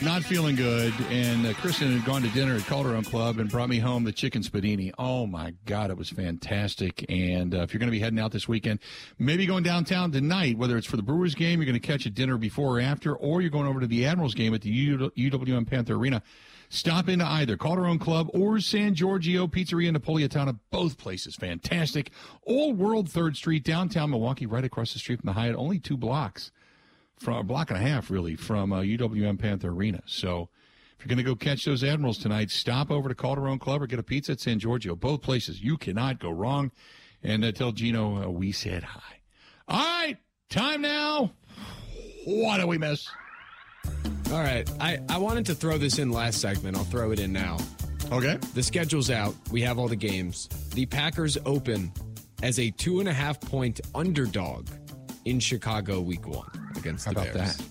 [0.02, 3.68] Not feeling good, and uh, Kristen had gone to dinner at Calderone Club and brought
[3.68, 4.94] me home the chicken spiedini.
[4.98, 7.06] Oh my God, it was fantastic!
[7.10, 8.80] And uh, if you're going to be heading out this weekend,
[9.18, 12.10] maybe going downtown tonight, whether it's for the Brewers game, you're going to catch a
[12.10, 15.12] dinner before or after, or you're going over to the Admirals game at the U-
[15.18, 16.24] UWM Panther Arena.
[16.70, 20.60] Stop into either Calderone Club or San Giorgio Pizzeria Napoletana.
[20.72, 22.12] Both places fantastic.
[22.46, 25.58] Old World Third Street, downtown Milwaukee, right across the street from the Hyatt.
[25.58, 26.52] Only two blocks
[27.20, 30.02] from a block and a half, really, from uh, UWM Panther Arena.
[30.06, 30.50] So
[30.98, 33.88] if you're going to go catch those Admirals tonight, stop over to Calderone Club or
[33.88, 34.96] get a pizza at San Giorgio.
[34.96, 35.62] Both places.
[35.62, 36.72] You cannot go wrong.
[37.22, 39.20] And uh, tell Gino uh, we said hi.
[39.68, 40.18] All right,
[40.50, 41.32] time now.
[42.26, 43.08] What do we miss?
[44.32, 44.70] All right.
[44.80, 46.78] I, I wanted to throw this in last segment.
[46.78, 47.58] I'll throw it in now.
[48.12, 48.38] Okay.
[48.54, 49.36] The schedule's out.
[49.52, 50.48] We have all the games.
[50.74, 51.92] The Packers open
[52.44, 54.68] as a two and a half point underdog
[55.30, 57.58] in Chicago week one against How the about Bears.
[57.58, 57.66] that?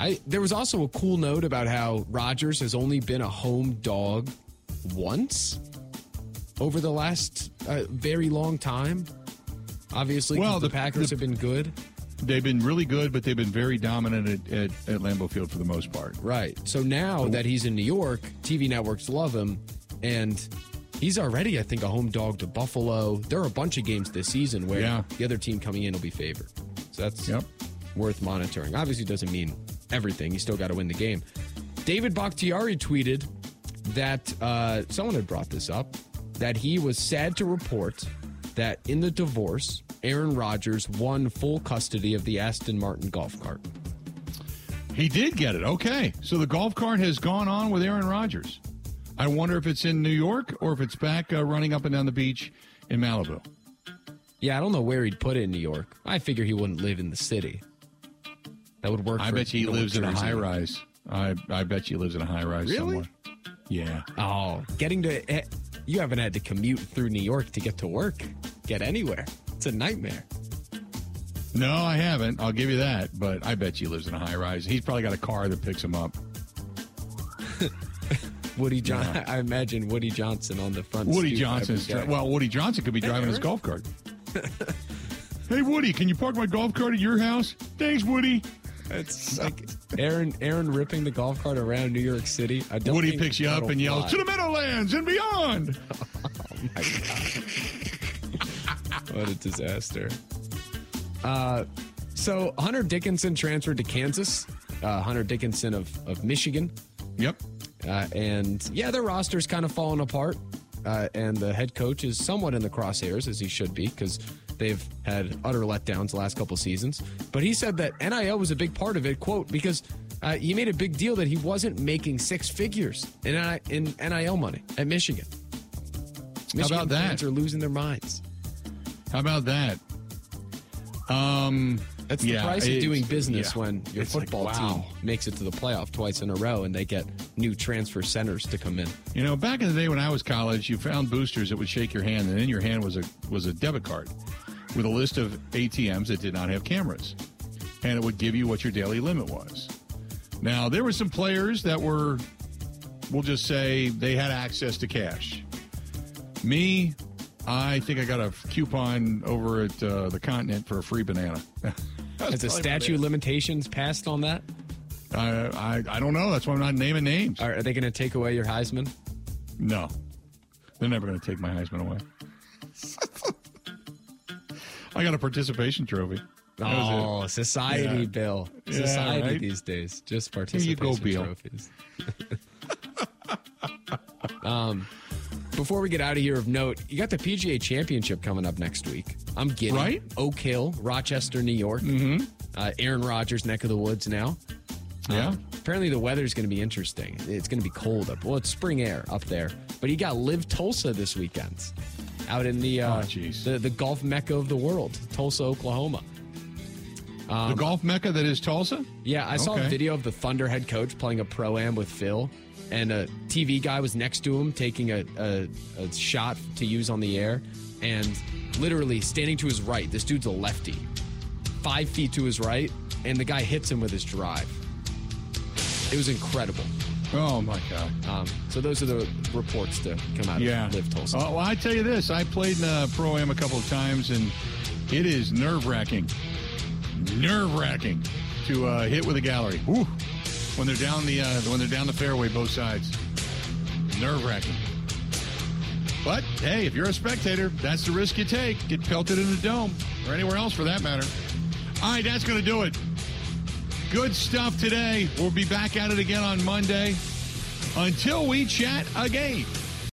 [0.00, 3.74] I there was also a cool note about how Rodgers has only been a home
[3.80, 4.28] dog
[4.94, 5.60] once
[6.60, 9.04] over the last uh, very long time.
[9.92, 11.70] Obviously, Well, the, the- Packers the- have been good,
[12.22, 15.58] They've been really good, but they've been very dominant at, at, at Lambeau Field for
[15.58, 16.16] the most part.
[16.22, 16.56] right?
[16.66, 19.58] So now that he's in New York, TV networks love him,
[20.02, 20.48] and
[21.04, 23.16] he's already, I think, a home dog to Buffalo.
[23.16, 25.02] There are a bunch of games this season where Yeah.
[25.18, 26.48] the other team coming in will be favored.
[26.92, 27.44] So that's Yep.
[27.94, 28.74] worth monitoring.
[28.74, 29.54] Obviously, doesn't mean
[29.92, 30.32] everything.
[30.32, 31.22] You still got to win the game.
[31.84, 33.26] David Bakhtiari tweeted
[33.94, 35.94] that uh, someone had brought this up
[36.38, 38.02] that he was sad to report
[38.54, 43.60] that in the divorce, Aaron Rodgers won full custody of the Aston Martin golf cart.
[44.94, 45.62] He did get it.
[45.64, 46.12] Okay.
[46.22, 48.60] So the golf cart has gone on with Aaron Rodgers.
[49.18, 51.94] I wonder if it's in New York or if it's back uh, running up and
[51.94, 52.52] down the beach
[52.90, 53.44] in Malibu.
[54.40, 55.86] Yeah, I don't know where he'd put it in New York.
[56.04, 57.62] I figure he wouldn't live in the city.
[58.82, 59.20] That would work.
[59.20, 60.82] I bet he lives in a high rise.
[61.08, 62.76] I, I bet he lives in a high rise Really?
[62.76, 63.04] somewhere.
[63.68, 64.02] Yeah.
[64.18, 65.42] Oh, getting to eh,
[65.86, 68.22] you haven't had to commute through New York to get to work,
[68.66, 69.24] get anywhere.
[69.56, 70.24] It's a nightmare.
[71.54, 72.40] No, I haven't.
[72.40, 73.18] I'll give you that.
[73.18, 74.64] But I bet he lives in a high rise.
[74.66, 76.14] He's probably got a car that picks him up.
[78.56, 81.08] Woody John, I imagine Woody Johnson on the front.
[81.08, 82.12] Woody stoop Johnson's every day.
[82.12, 83.84] well, Woody Johnson could be driving his golf cart.
[85.48, 87.54] hey, Woody, can you park my golf cart at your house?
[87.78, 88.42] Thanks, Woody.
[88.90, 92.62] it's like Aaron, Aaron ripping the golf cart around New York City.
[92.70, 94.10] I don't Woody think picks you up that'll and yells fly.
[94.10, 95.78] to the Meadowlands and beyond.
[95.94, 95.98] oh
[96.74, 97.44] my god!
[99.12, 100.08] What a disaster.
[101.22, 101.64] Uh,
[102.14, 104.46] so Hunter Dickinson transferred to Kansas.
[104.82, 106.72] Uh, Hunter Dickinson of of Michigan.
[107.18, 107.40] Yep.
[107.86, 110.36] Uh, and yeah, their roster's kind of fallen apart.
[110.84, 114.18] Uh, and the head coach is somewhat in the crosshairs, as he should be, because
[114.58, 117.02] they've had utter letdowns the last couple seasons.
[117.32, 119.82] But he said that NIL was a big part of it, quote, because
[120.22, 123.34] uh, he made a big deal that he wasn't making six figures in,
[123.70, 125.26] in NIL money at Michigan.
[126.54, 127.08] Michigan about that?
[127.08, 128.22] fans are losing their minds.
[129.10, 129.78] How about that?
[131.08, 131.80] Um,
[132.14, 133.60] That's the yeah, price of doing business yeah.
[133.60, 134.52] when your It's like, football wow.
[134.52, 137.04] team makes it to the playoff twice in a row and they get
[137.36, 138.86] new transfer centers to come in.
[139.16, 141.68] You know, back in the day when I was college, you found boosters that would
[141.68, 144.08] shake your hand, and in your hand was a was a debit card
[144.76, 147.16] with a list of ATMs that did not have cameras,
[147.82, 149.68] and it would give you what your daily limit was.
[150.40, 152.18] Now there were some players that were,
[153.10, 155.42] we'll just say, they had access to cash.
[156.44, 156.94] Me,
[157.44, 161.42] I think I got a coupon over at uh, the Continent for a free banana.
[162.18, 164.42] Has the statute of limitations passed on that?
[165.14, 166.30] I, I I don't know.
[166.30, 167.40] That's why I'm not naming names.
[167.40, 168.88] Are, are they going to take away your Heisman?
[169.58, 169.88] No,
[170.78, 171.98] they're never going to take my Heisman away.
[174.96, 176.20] I got a participation trophy.
[176.60, 178.04] Oh, society, Yeah.
[178.06, 178.48] Bill.
[178.66, 179.40] Yeah, Society right?
[179.40, 180.00] these days.
[180.02, 181.24] Just you participation go, Bill.
[181.24, 181.70] trophies.
[184.44, 184.86] um,
[185.56, 188.58] before we get out of here, of note, you got the PGA Championship coming up
[188.58, 189.16] next week.
[189.36, 190.02] I'm getting Right.
[190.16, 191.82] Oak Hill, Rochester, New York.
[191.82, 192.24] Mm-hmm.
[192.56, 194.36] Uh, Aaron Rodgers' neck of the woods now.
[195.08, 195.28] Yeah.
[195.30, 197.16] Uh, apparently, the weather's going to be interesting.
[197.28, 198.24] It's going to be cold up.
[198.24, 199.50] Well, it's spring air up there.
[199.80, 201.72] But you got LIV Tulsa this weekend,
[202.28, 206.02] out in the uh, Oh, the the golf mecca of the world, Tulsa, Oklahoma.
[207.28, 208.84] the golf mecca that is Tulsa.
[209.02, 211.88] Yeah, I saw a video of the Thunder head coach playing a pro am with
[211.88, 212.30] Phil,
[212.70, 215.48] and a TV guy was next to him taking a, a,
[215.78, 217.42] a shot to use on the air,
[217.82, 218.18] and
[218.58, 219.90] literally standing to his right.
[219.90, 220.76] This dude's a lefty,
[221.62, 222.70] five feet to his right,
[223.04, 224.48] and the guy hits him with his drive.
[225.92, 226.64] It was incredible.
[227.12, 227.90] Oh my God.
[228.08, 230.66] Um, so those are the reports to come out Yeah.
[230.66, 231.18] of LIV Tulsa.
[231.18, 233.68] Uh, well, I tell you this: I played in a pro am a couple of
[233.68, 234.32] times, and
[234.92, 236.08] it is nerve wracking.
[237.16, 238.02] Nerve wracking
[238.46, 239.60] to uh, hit with a gallery.
[239.66, 239.86] Woo.
[240.56, 242.90] When they're down the uh, when they're down the fairway, both sides.
[244.00, 244.54] Nerve wracking.
[246.04, 248.68] But hey, if you're a spectator, that's the risk you take.
[248.68, 249.74] Get pelted in the dome
[250.06, 251.06] or anywhere else for that matter.
[251.82, 252.76] All right, that's going to do it.
[253.90, 255.08] Good stuff today.
[255.18, 256.94] We'll be back at it again on Monday.
[257.76, 259.44] Until we chat again.